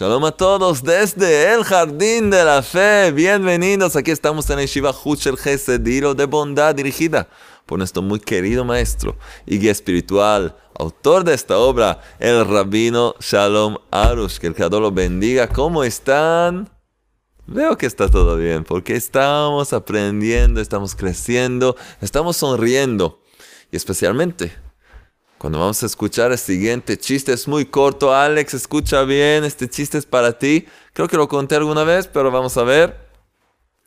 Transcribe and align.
Shalom 0.00 0.24
a 0.24 0.32
todos 0.32 0.82
desde 0.82 1.52
el 1.52 1.62
Jardín 1.62 2.30
de 2.30 2.42
la 2.42 2.62
Fe. 2.62 3.12
Bienvenidos. 3.12 3.96
Aquí 3.96 4.10
estamos 4.10 4.48
en 4.48 4.58
el 4.58 4.66
Shiva 4.66 4.94
Huchel 5.04 5.36
Gesed, 5.36 5.78
de 5.78 6.24
bondad 6.24 6.74
dirigida 6.74 7.28
por 7.66 7.76
nuestro 7.76 8.00
muy 8.00 8.18
querido 8.18 8.64
maestro 8.64 9.18
y 9.44 9.58
guía 9.58 9.72
espiritual, 9.72 10.56
autor 10.74 11.22
de 11.24 11.34
esta 11.34 11.58
obra, 11.58 12.00
el 12.18 12.46
rabino 12.48 13.14
Shalom 13.20 13.76
Arush. 13.90 14.38
Que 14.38 14.46
el 14.46 14.54
Creador 14.54 14.80
lo 14.80 14.90
bendiga. 14.90 15.48
¿Cómo 15.48 15.84
están? 15.84 16.70
Veo 17.46 17.76
que 17.76 17.84
está 17.84 18.08
todo 18.08 18.38
bien, 18.38 18.64
porque 18.64 18.96
estamos 18.96 19.74
aprendiendo, 19.74 20.62
estamos 20.62 20.94
creciendo, 20.94 21.76
estamos 22.00 22.38
sonriendo. 22.38 23.20
Y 23.70 23.76
especialmente 23.76 24.69
cuando 25.40 25.58
vamos 25.58 25.82
a 25.82 25.86
escuchar 25.86 26.30
el 26.32 26.38
siguiente 26.38 26.98
chiste, 26.98 27.32
es 27.32 27.48
muy 27.48 27.64
corto. 27.64 28.14
Alex, 28.14 28.52
escucha 28.52 29.04
bien, 29.04 29.42
este 29.42 29.70
chiste 29.70 29.96
es 29.96 30.04
para 30.04 30.38
ti. 30.38 30.66
Creo 30.92 31.08
que 31.08 31.16
lo 31.16 31.28
conté 31.28 31.54
alguna 31.54 31.82
vez, 31.82 32.06
pero 32.06 32.30
vamos 32.30 32.58
a 32.58 32.62
ver. 32.62 33.08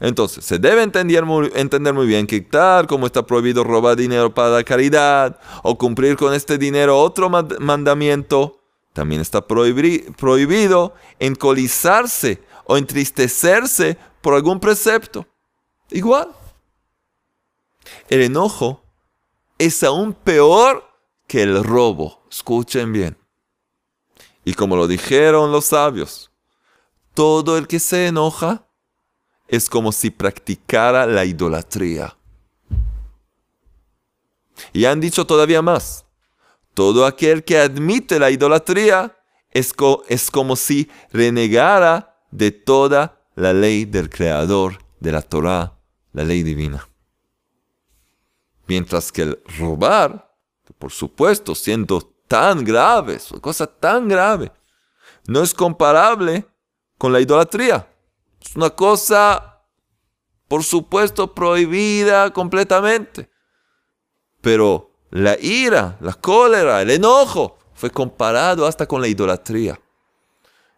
Entonces, 0.00 0.44
se 0.44 0.58
debe 0.58 0.82
entender 0.82 1.24
muy, 1.24 1.50
entender 1.54 1.94
muy 1.94 2.06
bien 2.06 2.26
que 2.26 2.40
tal 2.40 2.86
como 2.86 3.06
está 3.06 3.24
prohibido 3.24 3.64
robar 3.64 3.96
dinero 3.96 4.32
para 4.32 4.50
la 4.50 4.64
caridad 4.64 5.40
o 5.62 5.78
cumplir 5.78 6.16
con 6.16 6.34
este 6.34 6.58
dinero 6.58 6.98
otro 6.98 7.28
mandamiento, 7.30 8.60
también 8.92 9.20
está 9.20 9.46
prohibido 9.46 10.94
encolizarse 11.18 12.42
o 12.64 12.76
entristecerse 12.76 13.96
por 14.20 14.34
algún 14.34 14.60
precepto. 14.60 15.26
Igual. 15.90 16.28
El 18.08 18.22
enojo 18.22 18.82
es 19.58 19.82
aún 19.82 20.14
peor 20.14 20.84
que 21.26 21.42
el 21.42 21.62
robo. 21.62 22.22
Escuchen 22.30 22.92
bien. 22.92 23.16
Y 24.44 24.54
como 24.54 24.76
lo 24.76 24.86
dijeron 24.86 25.52
los 25.52 25.66
sabios, 25.66 26.30
todo 27.14 27.58
el 27.58 27.66
que 27.66 27.80
se 27.80 28.06
enoja 28.06 28.66
es 29.48 29.68
como 29.68 29.92
si 29.92 30.10
practicara 30.10 31.06
la 31.06 31.24
idolatría. 31.24 32.16
Y 34.72 34.84
han 34.84 35.00
dicho 35.00 35.26
todavía 35.26 35.62
más. 35.62 36.04
Todo 36.74 37.06
aquel 37.06 37.44
que 37.44 37.58
admite 37.58 38.18
la 38.18 38.30
idolatría 38.30 39.16
es, 39.50 39.72
como 40.30 40.56
si 40.56 40.88
renegara 41.12 42.16
de 42.30 42.52
toda 42.52 43.20
la 43.34 43.52
ley 43.52 43.84
del 43.84 44.10
Creador, 44.10 44.78
de 45.00 45.12
la 45.12 45.22
Torah, 45.22 45.78
la 46.12 46.24
ley 46.24 46.42
divina. 46.42 46.88
Mientras 48.68 49.10
que 49.10 49.22
el 49.22 49.42
robar, 49.58 50.32
por 50.78 50.92
supuesto, 50.92 51.54
siendo 51.54 52.02
tan 52.28 52.64
grave, 52.64 53.14
es 53.14 53.32
una 53.32 53.40
cosa 53.40 53.66
tan 53.66 54.08
grave, 54.08 54.52
no 55.26 55.42
es 55.42 55.54
comparable 55.54 56.46
con 56.98 57.12
la 57.12 57.20
idolatría. 57.20 57.88
Es 58.40 58.54
una 58.54 58.70
cosa, 58.70 59.62
por 60.46 60.62
supuesto, 60.62 61.34
prohibida 61.34 62.32
completamente. 62.32 63.30
Pero 64.40 64.92
la 65.10 65.38
ira, 65.40 65.96
la 66.00 66.12
cólera, 66.12 66.82
el 66.82 66.90
enojo 66.90 67.58
fue 67.74 67.90
comparado 67.90 68.66
hasta 68.66 68.86
con 68.86 69.00
la 69.00 69.08
idolatría. 69.08 69.80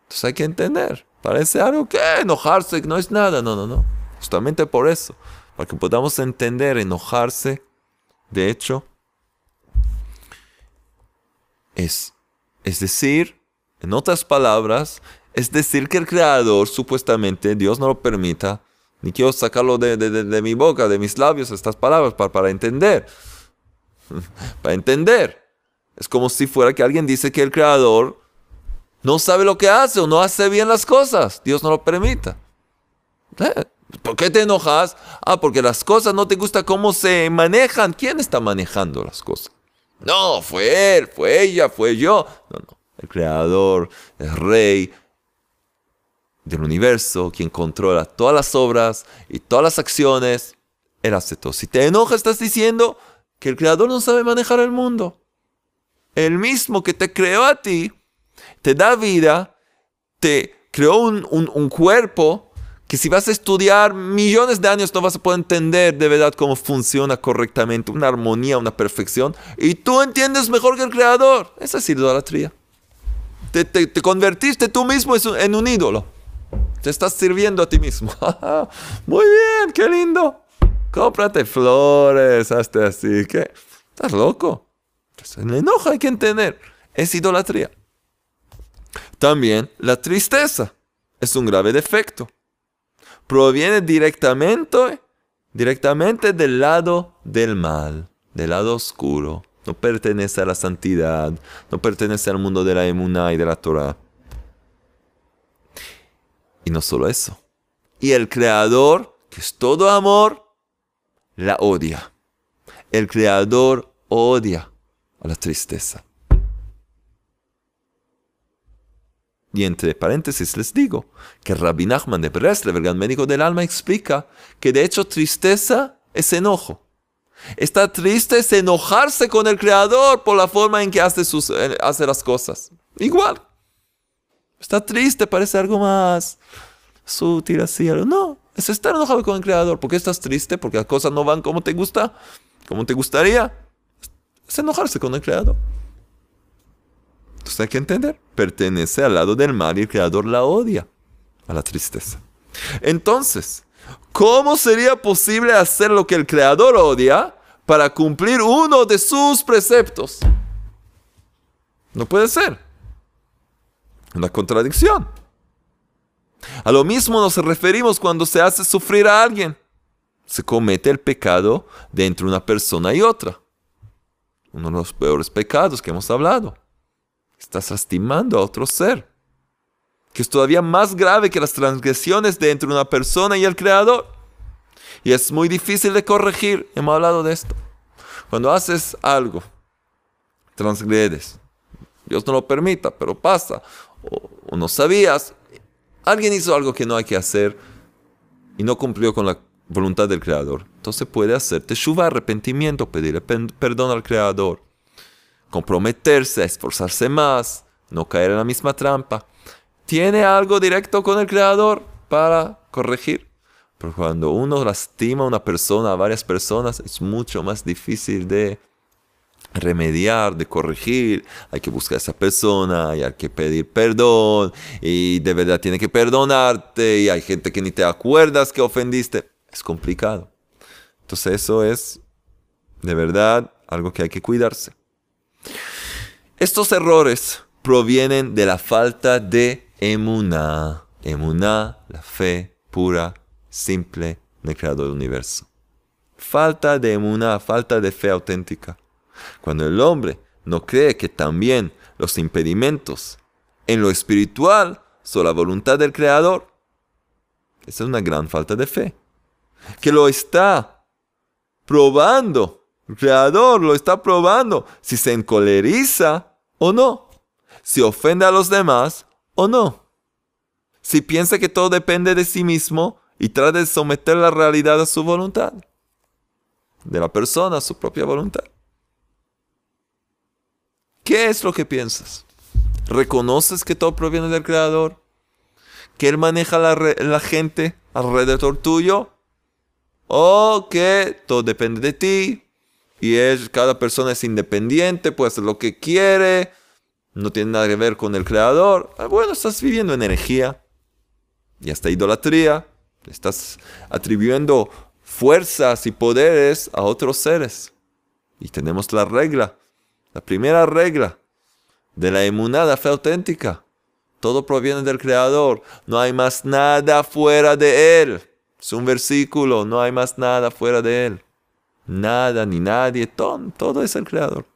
Entonces 0.03 0.25
hay 0.25 0.35
que 0.35 0.45
entender. 0.45 1.07
Parece 1.23 1.61
algo 1.61 1.89
que 1.89 1.99
enojarse 2.21 2.81
no 2.83 2.97
es 2.97 3.11
nada. 3.11 3.43
No, 3.43 3.57
no, 3.57 3.67
no. 3.67 3.85
Justamente 4.19 4.67
por 4.67 4.89
eso. 4.89 5.15
Para 5.57 5.69
que 5.69 5.77
podamos 5.77 6.19
entender 6.19 6.79
enojarse. 6.79 7.63
De 8.31 8.49
hecho, 8.49 8.85
es, 11.75 12.15
es 12.65 12.81
decir, 12.81 13.41
en 13.81 13.93
otras 13.93 14.25
palabras, 14.25 15.03
es 15.35 15.51
decir 15.51 15.89
que 15.89 15.97
el 15.97 16.07
Creador, 16.07 16.69
supuestamente, 16.69 17.55
Dios 17.55 17.79
no 17.79 17.89
lo 17.89 18.01
permita, 18.01 18.61
ni 19.03 19.13
quiero 19.13 19.33
sacarlo 19.33 19.79
de, 19.79 19.97
de 19.97 20.43
mi 20.43 20.55
boca, 20.55 20.89
de 20.89 20.99
mis 20.99 21.17
labios, 21.19 21.51
estas 21.51 21.77
palabras, 21.77 22.15
para, 22.15 22.31
para 22.31 22.51
entender 22.51 23.07
para 24.63 24.75
entender. 24.75 25.41
Es 25.97 26.09
como 26.09 26.29
si 26.29 26.47
fuera 26.47 26.73
que 26.73 26.83
alguien 26.83 27.07
dice 27.07 27.31
que 27.31 27.43
el 27.43 27.51
creador 27.51 28.21
no 29.03 29.19
sabe 29.19 29.45
lo 29.45 29.59
que 29.59 29.69
hace 29.69 30.01
o 30.01 30.07
no 30.07 30.21
hace 30.21 30.49
bien 30.49 30.69
las 30.69 30.87
cosas. 30.87 31.43
Dios 31.45 31.63
no 31.63 31.71
lo 31.71 31.83
permita. 31.83 32.37
¿Eh? 33.39 33.65
¿Por 34.03 34.17
qué 34.17 34.31
te 34.31 34.43
enojas? 34.43 34.97
Ah, 35.25 35.41
porque 35.41 35.63
las 35.63 35.85
cosas 35.85 36.15
no 36.15 36.27
te 36.27 36.37
gusta 36.37 36.63
cómo 36.63 36.93
se 36.93 37.29
manejan. 37.31 37.93
¿Quién 37.93 38.21
está 38.21 38.41
manejando 38.41 39.05
las 39.05 39.23
cosas? 39.23 39.53
No, 40.01 40.41
fue 40.43 40.97
él, 40.97 41.09
fue 41.09 41.43
ella, 41.43 41.69
fue 41.69 41.97
yo. 41.97 42.27
No, 42.51 42.59
no. 42.59 42.79
El 42.99 43.09
creador, 43.09 43.89
el 44.19 44.31
rey 44.37 44.93
del 46.45 46.63
universo, 46.63 47.33
quien 47.35 47.51
controla 47.51 48.05
todas 48.05 48.35
las 48.35 48.55
obras 48.55 49.07
y 49.29 49.41
todas 49.41 49.63
las 49.63 49.79
acciones, 49.79 50.57
él 51.03 51.15
hace 51.15 51.37
todo. 51.37 51.53
Si 51.53 51.67
te 51.67 51.87
enojas, 51.87 52.17
estás 52.17 52.39
diciendo, 52.39 52.99
que 53.41 53.49
el 53.49 53.57
creador 53.57 53.89
no 53.89 54.01
sabe 54.01 54.23
manejar 54.23 54.61
el 54.61 54.71
mundo. 54.71 55.19
El 56.15 56.39
mismo 56.39 56.85
que 56.85 56.95
te 56.95 57.13
creó 57.13 57.45
a 57.45 57.57
ti, 57.57 57.91
te 58.63 58.75
da 58.75 58.95
vida, 58.95 59.57
te 60.21 60.55
creó 60.71 60.99
un, 60.99 61.69
cuerpo 61.69 62.50
que 62.91 62.97
si 62.97 63.09
vas 63.09 63.29
a 63.29 63.31
estudiar 63.31 63.95
millones 63.95 64.61
de 64.61 64.67
años 64.67 64.93
no 64.93 65.01
vas 65.01 65.15
a 65.15 65.21
poder 65.21 65.39
entender 65.39 65.97
de 65.97 66.09
verdad 66.09 66.35
cómo 66.35 66.57
funciona 66.57 67.17
correctamente, 67.17 67.93
una 67.93 68.09
armonía, 68.09 68.59
una 68.59 68.77
perfección, 68.77 69.37
y 69.57 69.77
tú 69.77 70.03
entiendes 70.03 70.51
mejor 70.51 70.77
que 70.77 70.83
el 70.83 70.91
creador. 70.91 71.55
Esa 71.61 71.79
es 71.79 71.89
idolatría. 71.89 72.53
Te, 73.53 73.65
te, 73.65 74.03
convertiste 74.03 74.67
tú 74.69 74.85
mismo 74.85 75.15
en 75.15 75.55
un 75.55 75.69
ídolo. 75.69 76.05
Te 76.83 76.91
estás 76.91 77.13
sirviendo 77.13 77.63
a 77.63 77.69
ti 77.69 77.79
mismo. 77.79 78.13
Muy 79.07 79.25
bien, 79.25 79.73
qué 79.73 79.89
lindo. 79.89 80.43
Cómprate 80.91 81.45
flores, 81.45 82.51
hazte 82.51 82.85
así. 82.85 83.25
¿Qué? 83.25 83.53
¿Estás 83.91 84.11
loco? 84.11 84.67
El 85.37 85.55
enojo 85.55 85.91
hay 85.91 85.99
que 86.01 86.09
entender. 86.09 86.61
Es 86.93 87.15
idolatría. 87.15 87.71
También 89.21 89.71
la 89.79 90.03
tristeza 90.03 90.75
es 91.21 91.37
un 91.37 91.47
grave 91.47 91.73
defecto. 91.73 92.29
Proviene 93.31 93.81
directamente, 93.81 95.01
directamente 95.53 96.33
del 96.33 96.59
lado 96.59 97.15
del 97.23 97.55
mal, 97.55 98.11
del 98.35 98.51
lado 98.51 98.75
oscuro. 98.75 99.45
No 99.65 99.75
pertenece 99.75 100.41
a 100.41 100.47
la 100.47 100.57
santidad, 100.57 101.33
no 101.71 101.81
pertenece 101.81 102.29
al 102.29 102.39
mundo 102.39 102.65
de 102.65 102.75
la 102.75 102.89
emuná 102.89 103.33
y 103.33 103.37
de 103.37 103.47
la 103.47 103.55
Torah. 103.55 103.97
Y 106.65 106.73
no 106.73 106.81
solo 106.81 107.07
eso. 107.07 107.39
Y 108.01 108.11
el 108.11 108.29
Creador, 108.29 109.17
que 109.29 109.41
es 109.41 109.55
todo 109.55 109.89
amor, 109.91 110.45
la 111.37 111.55
odia. 111.61 112.13
El 112.91 113.07
creador 113.07 113.95
odia 114.09 114.73
a 115.21 115.29
la 115.29 115.37
tristeza. 115.37 116.03
Y 119.53 119.65
entre 119.65 119.95
paréntesis 119.95 120.57
les 120.57 120.73
digo 120.73 121.07
que 121.43 121.55
Rabbi 121.55 121.87
Nachman 121.87 122.21
de 122.21 122.29
Breslev, 122.29 122.77
el 122.77 122.83
gran 122.83 122.99
médico 122.99 123.27
del 123.27 123.43
alma, 123.43 123.65
explica 123.65 124.29
que 124.61 124.73
de 124.73 124.85
hecho 124.85 125.05
tristeza 125.07 125.99
es 126.15 126.33
enojo. 126.33 126.87
Está 127.57 127.91
triste 127.91 128.39
es 128.39 128.53
enojarse 128.53 129.29
con 129.29 129.47
el 129.47 129.59
Creador 129.59 130.23
por 130.23 130.37
la 130.37 130.47
forma 130.47 130.83
en 130.83 130.91
que 130.91 131.01
hace, 131.01 131.25
sus, 131.25 131.51
eh, 131.51 131.77
hace 131.81 132.07
las 132.07 132.23
cosas. 132.23 132.71
Igual. 132.99 133.41
Está 134.59 134.85
triste, 134.85 135.27
parece 135.27 135.59
algo 135.59 135.79
más 135.79 136.39
sutil 137.05 137.63
así. 137.63 137.85
No, 137.85 138.39
es 138.55 138.69
estar 138.69 138.95
enojado 138.95 139.23
con 139.23 139.37
el 139.37 139.43
Creador. 139.43 139.81
¿Por 139.81 139.91
qué 139.91 139.97
estás 139.97 140.21
triste? 140.21 140.59
Porque 140.59 140.77
las 140.77 140.87
cosas 140.87 141.13
no 141.13 141.25
van 141.25 141.43
como 141.43 141.63
te 141.63 141.73
gusta, 141.73 142.13
como 142.69 142.85
te 142.85 142.93
gustaría. 142.93 143.53
Es 144.47 144.59
enojarse 144.59 145.01
con 145.01 145.15
el 145.15 145.23
Creador. 145.23 145.57
Entonces 147.51 147.65
hay 147.65 147.69
que 147.69 147.79
entender. 147.79 148.21
Pertenece 148.37 149.03
al 149.03 149.17
lado 149.17 149.35
del 149.35 149.53
mal 149.53 149.77
y 149.77 149.83
el 149.83 149.89
Creador 149.89 150.25
la 150.25 150.45
odia. 150.45 150.87
A 151.49 151.53
la 151.53 151.65
tristeza. 151.65 152.21
Entonces, 152.81 153.65
¿cómo 154.13 154.57
sería 154.57 154.95
posible 154.95 155.53
hacer 155.53 155.91
lo 155.91 156.07
que 156.07 156.15
el 156.15 156.29
Creador 156.29 156.77
odia 156.77 157.35
para 157.67 157.93
cumplir 157.93 158.41
uno 158.41 158.85
de 158.85 158.99
sus 158.99 159.43
preceptos? 159.43 160.21
No 161.93 162.07
puede 162.07 162.29
ser. 162.29 162.57
Una 164.15 164.29
contradicción. 164.29 165.09
A 166.63 166.71
lo 166.71 166.85
mismo 166.85 167.21
nos 167.21 167.37
referimos 167.37 167.99
cuando 167.99 168.25
se 168.27 168.41
hace 168.41 168.65
sufrir 168.65 169.09
a 169.09 169.25
alguien. 169.25 169.59
Se 170.25 170.45
comete 170.45 170.89
el 170.89 171.01
pecado 171.01 171.67
de 171.91 172.07
entre 172.07 172.27
una 172.27 172.47
persona 172.47 172.95
y 172.95 173.03
otra. 173.03 173.41
Uno 174.53 174.69
de 174.69 174.77
los 174.77 174.93
peores 174.93 175.29
pecados 175.29 175.83
que 175.83 175.91
hemos 175.91 176.09
hablado. 176.13 176.60
Estás 177.41 177.71
lastimando 177.71 178.39
a 178.39 178.43
otro 178.43 178.67
ser. 178.67 179.09
Que 180.13 180.23
es 180.23 180.29
todavía 180.29 180.61
más 180.61 180.95
grave 180.95 181.31
que 181.31 181.41
las 181.41 181.53
transgresiones 181.53 182.39
de 182.39 182.51
entre 182.51 182.69
una 182.69 182.85
persona 182.85 183.37
y 183.37 183.45
el 183.45 183.57
Creador. 183.57 184.07
Y 185.03 185.13
es 185.13 185.33
muy 185.33 185.49
difícil 185.49 185.95
de 185.95 186.05
corregir. 186.05 186.71
Hemos 186.75 186.95
hablado 186.95 187.23
de 187.23 187.33
esto. 187.33 187.55
Cuando 188.29 188.53
haces 188.53 188.97
algo, 189.03 189.43
transgredes. 190.55 191.39
Dios 192.07 192.27
no 192.27 192.35
lo 192.35 192.47
permita, 192.47 192.91
pero 192.91 193.15
pasa 193.19 193.63
o, 194.03 194.57
no 194.57 194.69
sabías, 194.69 195.35
alguien 196.05 196.33
hizo 196.33 196.55
algo 196.55 196.73
que 196.73 196.87
no 196.87 196.97
hay 196.97 197.05
que 197.05 197.17
hacer 197.17 197.57
y 198.59 198.63
no 198.63 198.77
cumplió 198.77 199.15
con 199.15 199.27
la 199.27 199.39
voluntad 199.69 200.09
del 200.09 200.21
Creador. 200.21 200.67
Entonces 200.77 201.07
puede 201.07 201.35
hacerte 201.35 201.69
teshuva, 201.69 202.07
arrepentimiento, 202.07 202.91
pedirle 202.91 203.21
perdón 203.21 203.91
al 203.91 204.03
Creador, 204.03 204.63
comprometerse, 205.51 206.45
esforzarse 206.45 207.09
más, 207.09 207.65
no 207.91 208.09
caer 208.09 208.31
en 208.31 208.39
la 208.39 208.45
misma 208.45 208.73
trampa. 208.73 209.27
Tiene 209.85 210.25
algo 210.25 210.61
directo 210.61 211.03
con 211.03 211.19
el 211.19 211.27
Creador 211.27 211.83
para 212.09 212.61
corregir. 212.71 213.29
Pero 213.79 213.95
cuando 213.95 214.31
uno 214.31 214.65
lastima 214.65 215.25
a 215.25 215.27
una 215.27 215.43
persona, 215.43 215.93
a 215.93 215.97
varias 215.97 216.23
personas, 216.23 216.81
es 216.81 217.01
mucho 217.01 217.43
más 217.43 217.65
difícil 217.65 218.29
de 218.29 218.59
remediar, 219.55 220.37
de 220.37 220.47
corregir, 220.47 221.25
hay 221.51 221.61
que 221.61 221.71
buscar 221.71 221.97
a 221.97 221.99
esa 221.99 222.13
persona 222.13 222.95
y 222.97 223.03
hay 223.03 223.15
que 223.15 223.29
pedir 223.29 223.69
perdón 223.69 224.53
y 224.81 225.19
de 225.21 225.35
verdad 225.35 225.61
tiene 225.61 225.79
que 225.79 225.89
perdonarte 225.89 227.01
y 227.01 227.09
hay 227.09 227.21
gente 227.21 227.51
que 227.51 227.61
ni 227.61 227.71
te 227.71 227.83
acuerdas 227.83 228.53
que 228.53 228.61
ofendiste. 228.61 229.29
Es 229.51 229.63
complicado. 229.63 230.31
Entonces 231.01 231.43
eso 231.43 231.65
es 231.65 232.01
de 232.83 232.95
verdad 232.95 233.53
algo 233.67 233.93
que 233.93 234.03
hay 234.03 234.09
que 234.09 234.23
cuidarse. 234.23 234.73
Estos 236.39 236.73
errores 236.73 237.43
provienen 237.63 238.35
de 238.35 238.47
la 238.47 238.59
falta 238.59 239.21
de 239.21 239.69
emuná. 239.79 240.85
Emuná, 241.03 241.79
la 241.89 242.03
fe 242.03 242.57
pura, 242.71 243.15
simple 243.49 244.19
del 244.43 244.57
creador 244.57 244.87
del 244.87 244.95
universo. 244.95 245.49
Falta 246.17 246.79
de 246.79 246.93
emuná, 246.93 247.41
falta 247.41 247.81
de 247.81 247.91
fe 247.91 248.11
auténtica. 248.11 248.77
Cuando 249.41 249.67
el 249.67 249.81
hombre 249.81 250.19
no 250.45 250.65
cree 250.65 250.97
que 250.97 251.09
también 251.09 251.73
los 251.99 252.19
impedimentos 252.19 253.19
en 253.67 253.83
lo 253.83 253.91
espiritual 253.91 254.83
son 255.03 255.25
la 255.25 255.33
voluntad 255.33 255.79
del 255.79 255.93
Creador, 255.93 256.47
esa 257.67 257.85
es 257.85 257.89
una 257.89 258.01
gran 258.01 258.29
falta 258.29 258.57
de 258.57 258.67
fe. 258.67 258.95
Que 259.81 259.93
lo 259.93 260.09
está 260.09 260.85
probando, 261.67 262.60
Creador 262.97 263.61
lo 263.61 263.75
está 263.75 264.03
probando, 264.03 264.67
si 264.81 264.97
se 264.97 265.13
encoleriza 265.13 266.37
o 266.59 266.73
no, 266.73 267.09
si 267.63 267.81
ofende 267.81 268.25
a 268.25 268.31
los 268.31 268.49
demás 268.49 269.07
o 269.35 269.49
no, 269.49 269.85
si 270.81 271.01
piensa 271.01 271.39
que 271.39 271.49
todo 271.49 271.69
depende 271.69 272.15
de 272.15 272.25
sí 272.25 272.45
mismo 272.45 272.99
y 273.19 273.29
trata 273.29 273.59
de 273.59 273.67
someter 273.67 274.17
la 274.17 274.31
realidad 274.31 274.81
a 274.81 274.87
su 274.87 275.05
voluntad, 275.05 275.53
de 276.85 277.01
la 277.01 277.13
persona 277.13 277.59
a 277.59 277.61
su 277.61 277.79
propia 277.79 278.05
voluntad. 278.05 278.45
¿Qué 281.05 281.27
es 281.27 281.45
lo 281.45 281.53
que 281.53 281.67
piensas? 281.67 282.25
¿Reconoces 282.87 283.65
que 283.65 283.75
todo 283.75 283.95
proviene 283.95 284.29
del 284.29 284.43
Creador? 284.43 285.03
¿Que 285.97 286.09
Él 286.09 286.19
maneja 286.19 286.59
la, 286.59 286.75
la 286.75 287.21
gente 287.21 287.77
alrededor 287.95 288.57
tuyo? 288.57 289.11
¿O 290.07 290.69
que 290.71 291.23
todo 291.27 291.43
depende 291.43 291.81
de 291.81 291.93
ti? 291.93 292.50
Y 293.01 293.17
es, 293.17 293.49
cada 293.49 293.79
persona 293.79 294.13
es 294.13 294.25
independiente, 294.25 295.15
hacer 295.27 295.45
lo 295.45 295.59
que 295.59 295.79
quiere, 295.79 296.53
no 297.15 297.31
tiene 297.31 297.53
nada 297.53 297.67
que 297.67 297.77
ver 297.77 297.97
con 297.97 298.15
el 298.15 298.25
Creador. 298.25 298.91
Ah, 298.99 299.07
bueno, 299.07 299.33
estás 299.33 299.63
viviendo 299.63 299.95
en 299.95 300.03
energía 300.03 300.63
y 301.61 301.71
hasta 301.71 301.91
idolatría. 301.91 302.67
Estás 303.07 303.59
atribuyendo 303.89 304.69
fuerzas 305.03 305.87
y 305.87 305.91
poderes 305.91 306.71
a 306.73 306.83
otros 306.83 307.17
seres. 307.17 307.73
Y 308.39 308.49
tenemos 308.49 308.93
la 308.93 309.05
regla 309.05 309.57
la 310.13 310.21
primera 310.21 310.67
regla 310.67 311.19
de 311.95 312.11
la 312.11 312.25
emunada 312.25 312.77
fe 312.77 312.89
auténtica. 312.89 313.65
Todo 314.19 314.45
proviene 314.45 314.83
del 314.83 314.99
Creador. 314.99 315.63
No 315.87 315.99
hay 315.99 316.13
más 316.13 316.45
nada 316.45 317.05
fuera 317.05 317.57
de 317.57 318.03
Él. 318.03 318.21
Es 318.61 318.73
un 318.73 318.85
versículo. 318.85 319.65
No 319.65 319.81
hay 319.81 319.93
más 319.93 320.19
nada 320.19 320.51
fuera 320.51 320.83
de 320.83 321.07
Él. 321.07 321.25
Nada 321.91 322.47
ni 322.47 322.61
nadie. 322.61 323.09
Todo, 323.09 323.83
es 323.83 323.97
el 323.97 324.05
Creador. 324.05 324.47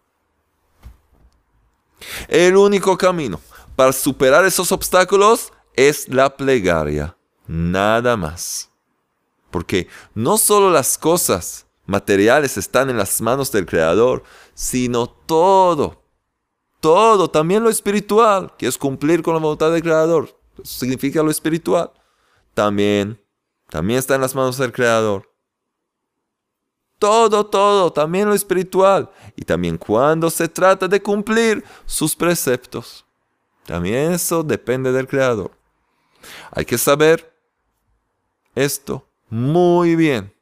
El 2.29 2.57
único 2.57 2.97
camino 2.97 3.41
para 3.75 3.93
superar 3.93 4.45
esos 4.45 4.71
obstáculos 4.71 5.53
es 5.75 6.09
la 6.09 6.37
plegaria. 6.37 7.17
Nada 7.49 8.17
más. 8.17 8.71
Porque 9.51 9.89
no 10.15 10.39
solo 10.39 10.71
las 10.71 10.97
cosas 10.97 11.67
materiales 11.87 12.57
están 12.57 12.89
en 12.89 12.99
las 12.99 13.21
manos 13.21 13.51
del 13.51 13.67
Creador, 13.67 14.23
sino 14.55 15.09
todo, 15.09 16.05
todo, 16.79 17.29
también 17.29 17.65
lo 17.65 17.69
espiritual, 17.69 18.55
que 18.57 18.69
es 18.69 18.79
cumplir 18.79 19.23
con 19.23 19.35
la 19.35 19.41
voluntad 19.41 19.73
del 19.73 19.83
Creador. 19.83 20.39
Eso 20.55 20.79
significa 20.79 21.21
lo 21.21 21.33
espiritual. 21.33 21.91
También, 22.55 23.21
también 23.71 23.99
está 23.99 24.15
en 24.15 24.21
las 24.21 24.37
manos 24.37 24.57
del 24.57 24.73
Creador. 24.73 25.34
Todo, 26.99 27.47
todo, 27.47 27.93
también 27.93 28.29
lo 28.29 28.35
espiritual. 28.35 29.11
Y 29.37 29.43
también 29.43 29.77
cuando 29.77 30.31
se 30.31 30.49
trata 30.49 30.89
de 30.89 31.03
cumplir 31.03 31.65
sus 31.87 32.15
preceptos. 32.15 33.05
También 33.67 34.13
eso 34.13 34.43
depende 34.43 34.93
del 34.93 35.09
Creador. 35.09 35.51
Hay 36.51 36.65
que 36.65 36.79
saber 36.79 37.35
esto 38.55 39.07
muy 39.29 39.97
bien. 39.97 40.33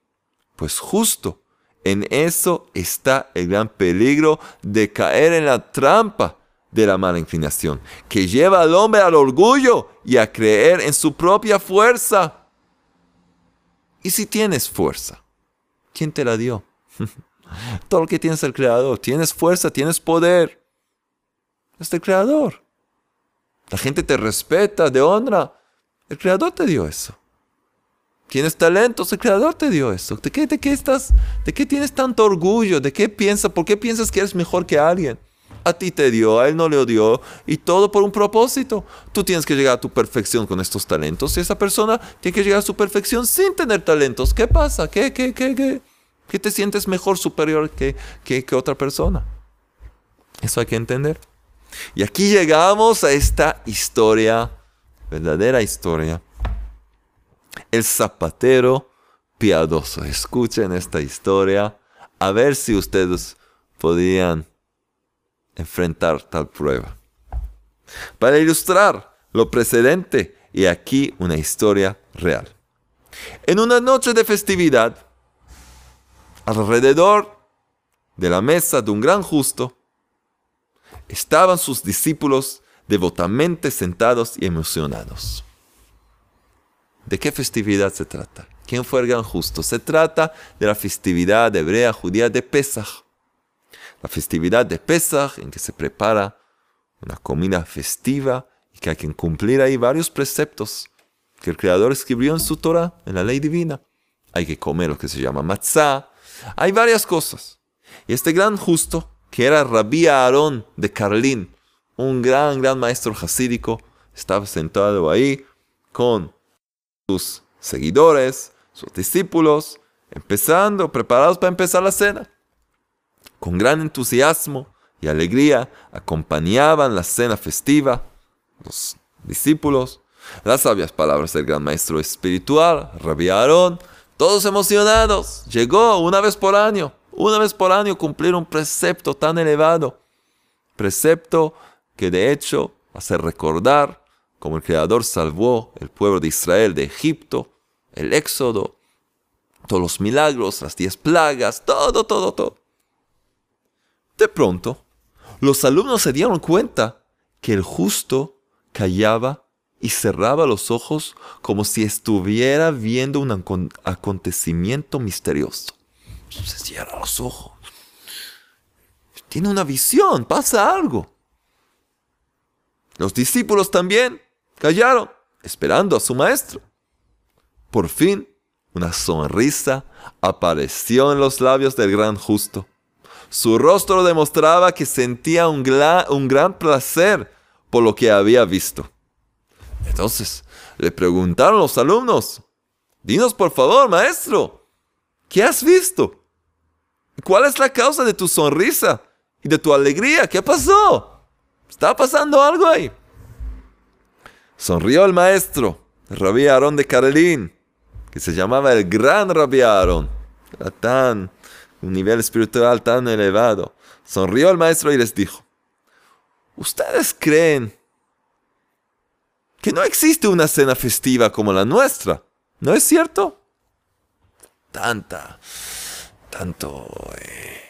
Pues 0.57 0.79
justo 0.79 1.43
en 1.85 2.07
eso 2.11 2.67
está 2.75 3.31
el 3.35 3.49
gran 3.49 3.69
peligro 3.69 4.39
de 4.63 4.93
caer 4.93 5.33
en 5.33 5.47
la 5.47 5.73
trampa 5.73 6.37
de 6.71 6.87
la 6.87 6.97
mala 6.97 7.19
inclinación, 7.19 7.81
que 8.09 8.27
lleva 8.27 8.63
al 8.63 8.75
hombre 8.75 9.03
al 9.03 9.15
orgullo 9.15 9.89
y 10.05 10.17
a 10.17 10.33
creer 10.33 10.81
en 10.81 10.95
su 10.95 11.15
propia 11.15 11.59
fuerza. 11.59 12.47
¿Y 14.03 14.11
si 14.11 14.27
tienes 14.27 14.71
fuerza? 14.71 15.23
¿Quién 15.93 16.13
te 16.13 16.25
la 16.25 16.37
dio? 16.37 16.65
Todo 17.89 18.01
lo 18.01 18.07
que 18.07 18.19
tienes 18.19 18.43
el 18.43 18.53
Creador. 18.53 18.99
Tienes 18.99 19.33
fuerza, 19.35 19.71
tienes 19.71 20.01
poder. 20.01 20.63
Es 21.79 21.93
el 21.93 22.01
Creador. 22.01 22.63
La 23.71 23.79
gente 23.79 24.03
te 24.03 24.17
respeta, 24.17 24.91
te 24.91 25.01
honra. 25.01 25.53
El 26.09 26.19
Creador 26.19 26.53
te 26.53 26.67
dio 26.67 26.87
eso. 26.87 27.17
Tienes 28.33 28.57
talentos, 28.57 29.13
el 29.13 29.19
creador 29.19 29.53
te 29.53 29.69
dio 29.69 29.93
eso. 29.93 30.17
¿De 30.17 30.31
qué, 30.31 30.47
de 30.47 30.59
qué 30.59 30.73
estás? 30.73 31.13
¿De 31.45 31.53
qué 31.53 31.67
tienes 31.67 31.93
tanto 31.93 32.25
orgullo? 32.25 32.81
¿De 32.81 32.91
qué 32.91 33.07
piensas? 33.11 33.53
¿Por 33.53 33.67
qué 33.67 33.77
piensas 33.77 34.11
que 34.11 34.21
eres 34.21 34.35
mejor 34.35 34.65
que 34.65 34.79
alguien? 34.79 35.19
A 35.65 35.73
ti 35.73 35.91
te 35.91 36.11
dio, 36.11 36.41
a 36.41 36.49
él 36.49 36.57
no 36.57 36.69
le 36.69 36.85
dio, 36.87 37.21
y 37.47 37.57
todo 37.57 37.91
por 37.91 38.03
un 38.03 38.11
propósito. 38.11 38.85
Tú 39.13 39.25
tienes 39.25 39.47
que 39.47 39.55
llegar 39.55 39.75
a 39.75 39.81
tu 39.81 39.89
perfección 39.89 40.47
con 40.47 40.61
estos 40.61 40.87
talentos, 40.87 41.37
y 41.37 41.41
esa 41.41 41.59
persona 41.59 42.01
tiene 42.21 42.35
que 42.35 42.45
llegar 42.45 42.59
a 42.59 42.63
su 42.63 42.75
perfección 42.75 43.27
sin 43.27 43.55
tener 43.55 43.83
talentos. 43.83 44.35
¿Qué 44.35 44.49
pasa? 44.49 44.89
¿Qué, 44.89 45.13
qué, 45.13 45.33
qué, 45.33 45.55
qué? 45.55 45.81
¿Qué 46.29 46.39
te 46.39 46.51
sientes 46.51 46.89
mejor, 46.89 47.19
superior 47.19 47.71
que, 47.71 47.95
que, 48.25 48.45
que 48.45 48.55
otra 48.55 48.75
persona? 48.75 49.25
Eso 50.41 50.61
hay 50.61 50.67
que 50.67 50.77
entender. 50.77 51.21
Y 51.95 52.03
aquí 52.03 52.31
llegamos 52.31 53.05
a 53.05 53.13
esta 53.13 53.63
historia, 53.67 54.51
verdadera 55.11 55.63
historia. 55.63 56.23
El 57.71 57.85
zapatero 57.85 58.91
piadoso. 59.39 60.05
Escuchen 60.05 60.73
esta 60.73 61.01
historia 61.01 61.77
a 62.19 62.31
ver 62.31 62.55
si 62.55 62.75
ustedes 62.77 63.37
podían 63.79 64.47
enfrentar 65.55 66.23
tal 66.23 66.49
prueba. 66.49 66.97
Para 68.19 68.39
ilustrar 68.39 69.17
lo 69.33 69.51
precedente 69.51 70.37
y 70.53 70.67
aquí 70.67 71.15
una 71.19 71.37
historia 71.37 71.99
real. 72.15 72.49
En 73.45 73.59
una 73.59 73.81
noche 73.81 74.15
de 74.15 74.25
festividad, 74.25 75.07
alrededor 76.45 77.39
de 78.17 78.31
la 78.31 78.41
mesa 78.41 78.83
de 78.83 78.91
un 78.91 79.01
gran 79.01 79.23
justo, 79.23 79.77
estaban 81.09 81.59
sus 81.59 81.83
discípulos 81.83 82.63
devotamente 82.89 83.71
sentados 83.71 84.35
y 84.39 84.47
emocionados. 84.47 85.45
¿De 87.07 87.19
qué 87.19 87.33
festividad 87.33 87.93
se 87.93 88.05
trata? 88.05 88.47
¿Quién 88.67 88.85
fue 88.85 89.01
el 89.01 89.07
gran 89.07 89.23
justo? 89.23 89.63
Se 89.63 89.79
trata 89.79 90.33
de 90.59 90.67
la 90.67 90.75
festividad 90.75 91.55
hebrea 91.55 91.93
judía 91.93 92.31
de 92.31 92.43
Pesach. 92.43 93.02
La 94.03 94.09
festividad 94.09 94.67
de 94.67 94.79
Pesach 94.79 95.39
en 95.39 95.51
que 95.51 95.59
se 95.59 95.73
prepara 95.73 96.37
una 97.01 97.17
comida 97.17 97.65
festiva 97.65 98.47
y 98.73 98.79
que 98.79 98.91
hay 98.91 98.97
que 98.97 99.13
cumplir 99.15 99.61
ahí 99.61 99.77
varios 99.77 100.11
preceptos 100.11 100.89
que 101.41 101.51
el 101.51 101.57
Creador 101.57 101.93
escribió 101.93 102.33
en 102.33 102.41
su 102.41 102.57
Torah, 102.57 102.95
en 103.05 103.15
la 103.15 103.25
ley 103.25 103.41
divina. 103.41 103.81
Hay 104.33 104.47
que 104.47 104.59
comer 104.59 104.89
lo 104.89 104.99
que 104.99 105.09
se 105.09 105.21
llama 105.21 105.43
matzah. 105.43 106.09
Hay 106.57 106.73
varias 106.73 107.05
cosas. 107.07 107.59
Y 108.07 108.15
este 108.15 108.33
gran 108.33 108.57
justo, 108.57 109.11
que 109.31 109.45
era 109.45 109.65
Rabí 109.65 110.07
Aarón 110.07 110.67
de 110.77 110.93
Carlín, 110.93 111.55
un 111.97 112.23
gran, 112.23 112.63
gran 112.63 112.79
maestro 112.79 113.15
jasídico, 113.15 113.81
estaba 114.15 114.47
sentado 114.47 115.11
ahí 115.11 115.45
con 115.91 116.35
sus 117.09 117.43
seguidores, 117.61 118.53
sus 118.73 118.93
discípulos, 118.93 119.81
empezando, 120.11 120.91
preparados 120.91 121.39
para 121.39 121.49
empezar 121.49 121.83
la 121.83 121.93
cena. 121.93 122.31
Con 123.41 123.59
gran 123.59 123.81
entusiasmo 123.81 124.67
y 125.01 125.09
alegría 125.09 125.71
acompañaban 125.93 126.95
la 126.95 127.03
cena 127.03 127.37
festiva 127.37 128.03
los 128.65 128.97
discípulos, 129.25 130.01
las 130.45 130.63
sabias 130.63 130.93
palabras 130.93 131.33
del 131.33 131.45
gran 131.45 131.63
maestro 131.63 131.99
espiritual, 132.01 132.91
Rabbi 133.01 133.29
todos 134.17 134.45
emocionados. 134.45 135.45
Llegó 135.47 135.99
una 135.99 136.21
vez 136.21 136.37
por 136.37 136.55
año, 136.55 136.93
una 137.13 137.39
vez 137.39 137.53
por 137.53 137.73
año 137.73 137.97
cumplir 137.97 138.35
un 138.35 138.45
precepto 138.45 139.15
tan 139.15 139.39
elevado. 139.39 139.99
Precepto 140.77 141.55
que 141.97 142.11
de 142.11 142.31
hecho 142.31 142.73
hace 142.95 143.17
recordar 143.17 144.03
como 144.39 144.57
el 144.57 144.63
Creador 144.63 145.05
salvó 145.05 145.73
el 145.81 145.89
pueblo 145.89 146.21
de 146.21 146.29
Israel 146.29 146.75
de 146.75 146.85
Egipto, 146.85 147.49
el 147.95 148.13
Éxodo, 148.13 148.77
todos 149.67 149.83
los 149.83 150.01
milagros, 150.01 150.63
las 150.63 150.75
diez 150.75 150.97
plagas, 150.97 151.65
todo, 151.65 152.05
todo, 152.05 152.33
todo. 152.33 152.57
De 154.23 154.29
pronto, 154.29 154.87
los 155.41 155.65
alumnos 155.65 156.03
se 156.03 156.13
dieron 156.13 156.39
cuenta 156.39 157.05
que 157.41 157.53
el 157.53 157.63
justo 157.63 158.41
callaba 158.71 159.49
y 159.81 159.89
cerraba 159.89 160.47
los 160.47 160.71
ojos 160.71 161.17
como 161.41 161.65
si 161.65 161.83
estuviera 161.83 162.71
viendo 162.71 163.19
un 163.19 163.69
acontecimiento 163.83 165.01
misterioso. 165.01 165.75
Se 166.31 166.57
cierra 166.57 167.01
los 167.01 167.19
ojos. 167.19 167.55
Tiene 169.29 169.49
una 169.49 169.65
visión, 169.65 170.25
pasa 170.25 170.73
algo. 170.73 171.13
Los 172.97 173.13
discípulos 173.13 173.73
también 173.73 174.23
Callaron, 174.55 175.11
esperando 175.43 175.97
a 175.97 176.01
su 176.01 176.15
maestro. 176.15 176.61
Por 177.73 177.89
fin, 177.89 178.29
una 178.73 178.93
sonrisa 178.93 179.85
apareció 180.21 181.11
en 181.11 181.19
los 181.19 181.41
labios 181.41 181.75
del 181.75 181.91
gran 181.91 182.15
justo. 182.15 182.69
Su 183.33 183.57
rostro 183.57 184.05
demostraba 184.05 184.73
que 184.73 184.85
sentía 184.85 185.49
un, 185.49 185.65
un 186.11 186.29
gran 186.29 186.59
placer 186.59 187.35
por 187.71 187.83
lo 187.83 187.95
que 187.95 188.11
había 188.11 188.45
visto. 188.45 188.91
Entonces 189.87 190.45
le 190.77 190.91
preguntaron 190.91 191.59
los 191.59 191.79
alumnos, 191.79 192.43
dinos 193.03 193.33
por 193.33 193.51
favor, 193.51 193.89
maestro, 193.89 194.69
¿qué 195.31 195.43
has 195.43 195.65
visto? 195.65 196.27
¿Cuál 197.25 197.47
es 197.47 197.59
la 197.59 197.71
causa 197.71 198.05
de 198.05 198.13
tu 198.13 198.29
sonrisa 198.29 199.01
y 199.43 199.49
de 199.49 199.57
tu 199.57 199.73
alegría? 199.73 200.27
¿Qué 200.27 200.43
pasó? 200.43 201.23
¿Está 201.71 201.97
pasando 201.97 202.43
algo 202.43 202.67
ahí? 202.67 202.93
Sonrió 204.59 205.07
el 205.07 205.15
maestro, 205.15 205.81
Rabí 206.11 206.49
Aarón 206.49 206.77
de 206.77 206.85
Carolín, 206.85 207.51
que 208.11 208.21
se 208.21 208.35
llamaba 208.35 208.75
el 208.75 208.85
gran 208.85 209.31
Rabí 209.31 209.63
Aarón. 209.63 210.11
Tan, 210.81 211.31
un 211.83 211.93
nivel 211.93 212.21
espiritual 212.21 212.83
tan 212.83 213.07
elevado. 213.09 213.75
Sonrió 214.05 214.51
el 214.51 214.57
maestro 214.57 214.93
y 214.93 214.97
les 214.97 215.15
dijo, 215.15 215.45
¿ustedes 216.57 217.15
creen 217.19 217.77
que 219.61 219.73
no 219.73 219.83
existe 219.83 220.27
una 220.29 220.49
cena 220.49 220.75
festiva 220.75 221.31
como 221.31 221.53
la 221.53 221.65
nuestra? 221.65 222.23
¿No 222.61 222.73
es 222.73 222.83
cierto? 222.85 223.41
Tanta, 224.71 225.39
tanto... 226.31 226.89
Eh, 227.19 227.63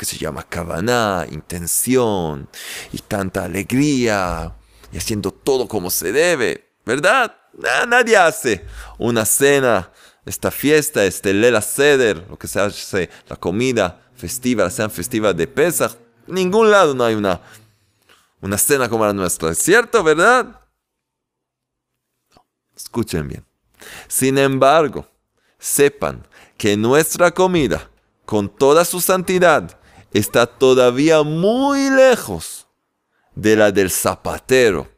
que 0.00 0.06
se 0.06 0.16
llama 0.16 0.44
cabana, 0.44 1.26
intención 1.30 2.48
y 2.90 3.00
tanta 3.00 3.44
alegría, 3.44 4.56
y 4.90 4.96
haciendo 4.96 5.30
todo 5.30 5.68
como 5.68 5.90
se 5.90 6.10
debe, 6.10 6.72
¿verdad? 6.86 7.36
nadie 7.86 8.16
hace 8.16 8.64
una 8.96 9.26
cena, 9.26 9.92
esta 10.30 10.50
fiesta, 10.50 11.04
este 11.04 11.34
Lela 11.34 11.60
Seder, 11.60 12.24
lo 12.28 12.38
que 12.38 12.46
se 12.46 12.60
hace, 12.60 13.10
la 13.28 13.36
comida 13.36 14.00
festiva, 14.14 14.64
la 14.64 14.70
cena 14.70 15.32
de 15.32 15.46
Pesach. 15.46 15.96
En 16.28 16.34
ningún 16.34 16.70
lado 16.70 16.94
no 16.94 17.04
hay 17.04 17.14
una, 17.14 17.40
una 18.40 18.56
cena 18.56 18.88
como 18.88 19.04
la 19.04 19.12
nuestra, 19.12 19.50
¿es 19.50 19.58
cierto, 19.58 20.02
verdad? 20.02 20.60
Escuchen 22.74 23.26
bien. 23.26 23.44
Sin 24.06 24.38
embargo, 24.38 25.06
sepan 25.58 26.26
que 26.56 26.76
nuestra 26.76 27.32
comida, 27.32 27.90
con 28.24 28.48
toda 28.48 28.84
su 28.84 29.00
santidad, 29.00 29.78
está 30.12 30.46
todavía 30.46 31.22
muy 31.22 31.90
lejos 31.90 32.68
de 33.34 33.56
la 33.56 33.72
del 33.72 33.90
zapatero, 33.90 34.88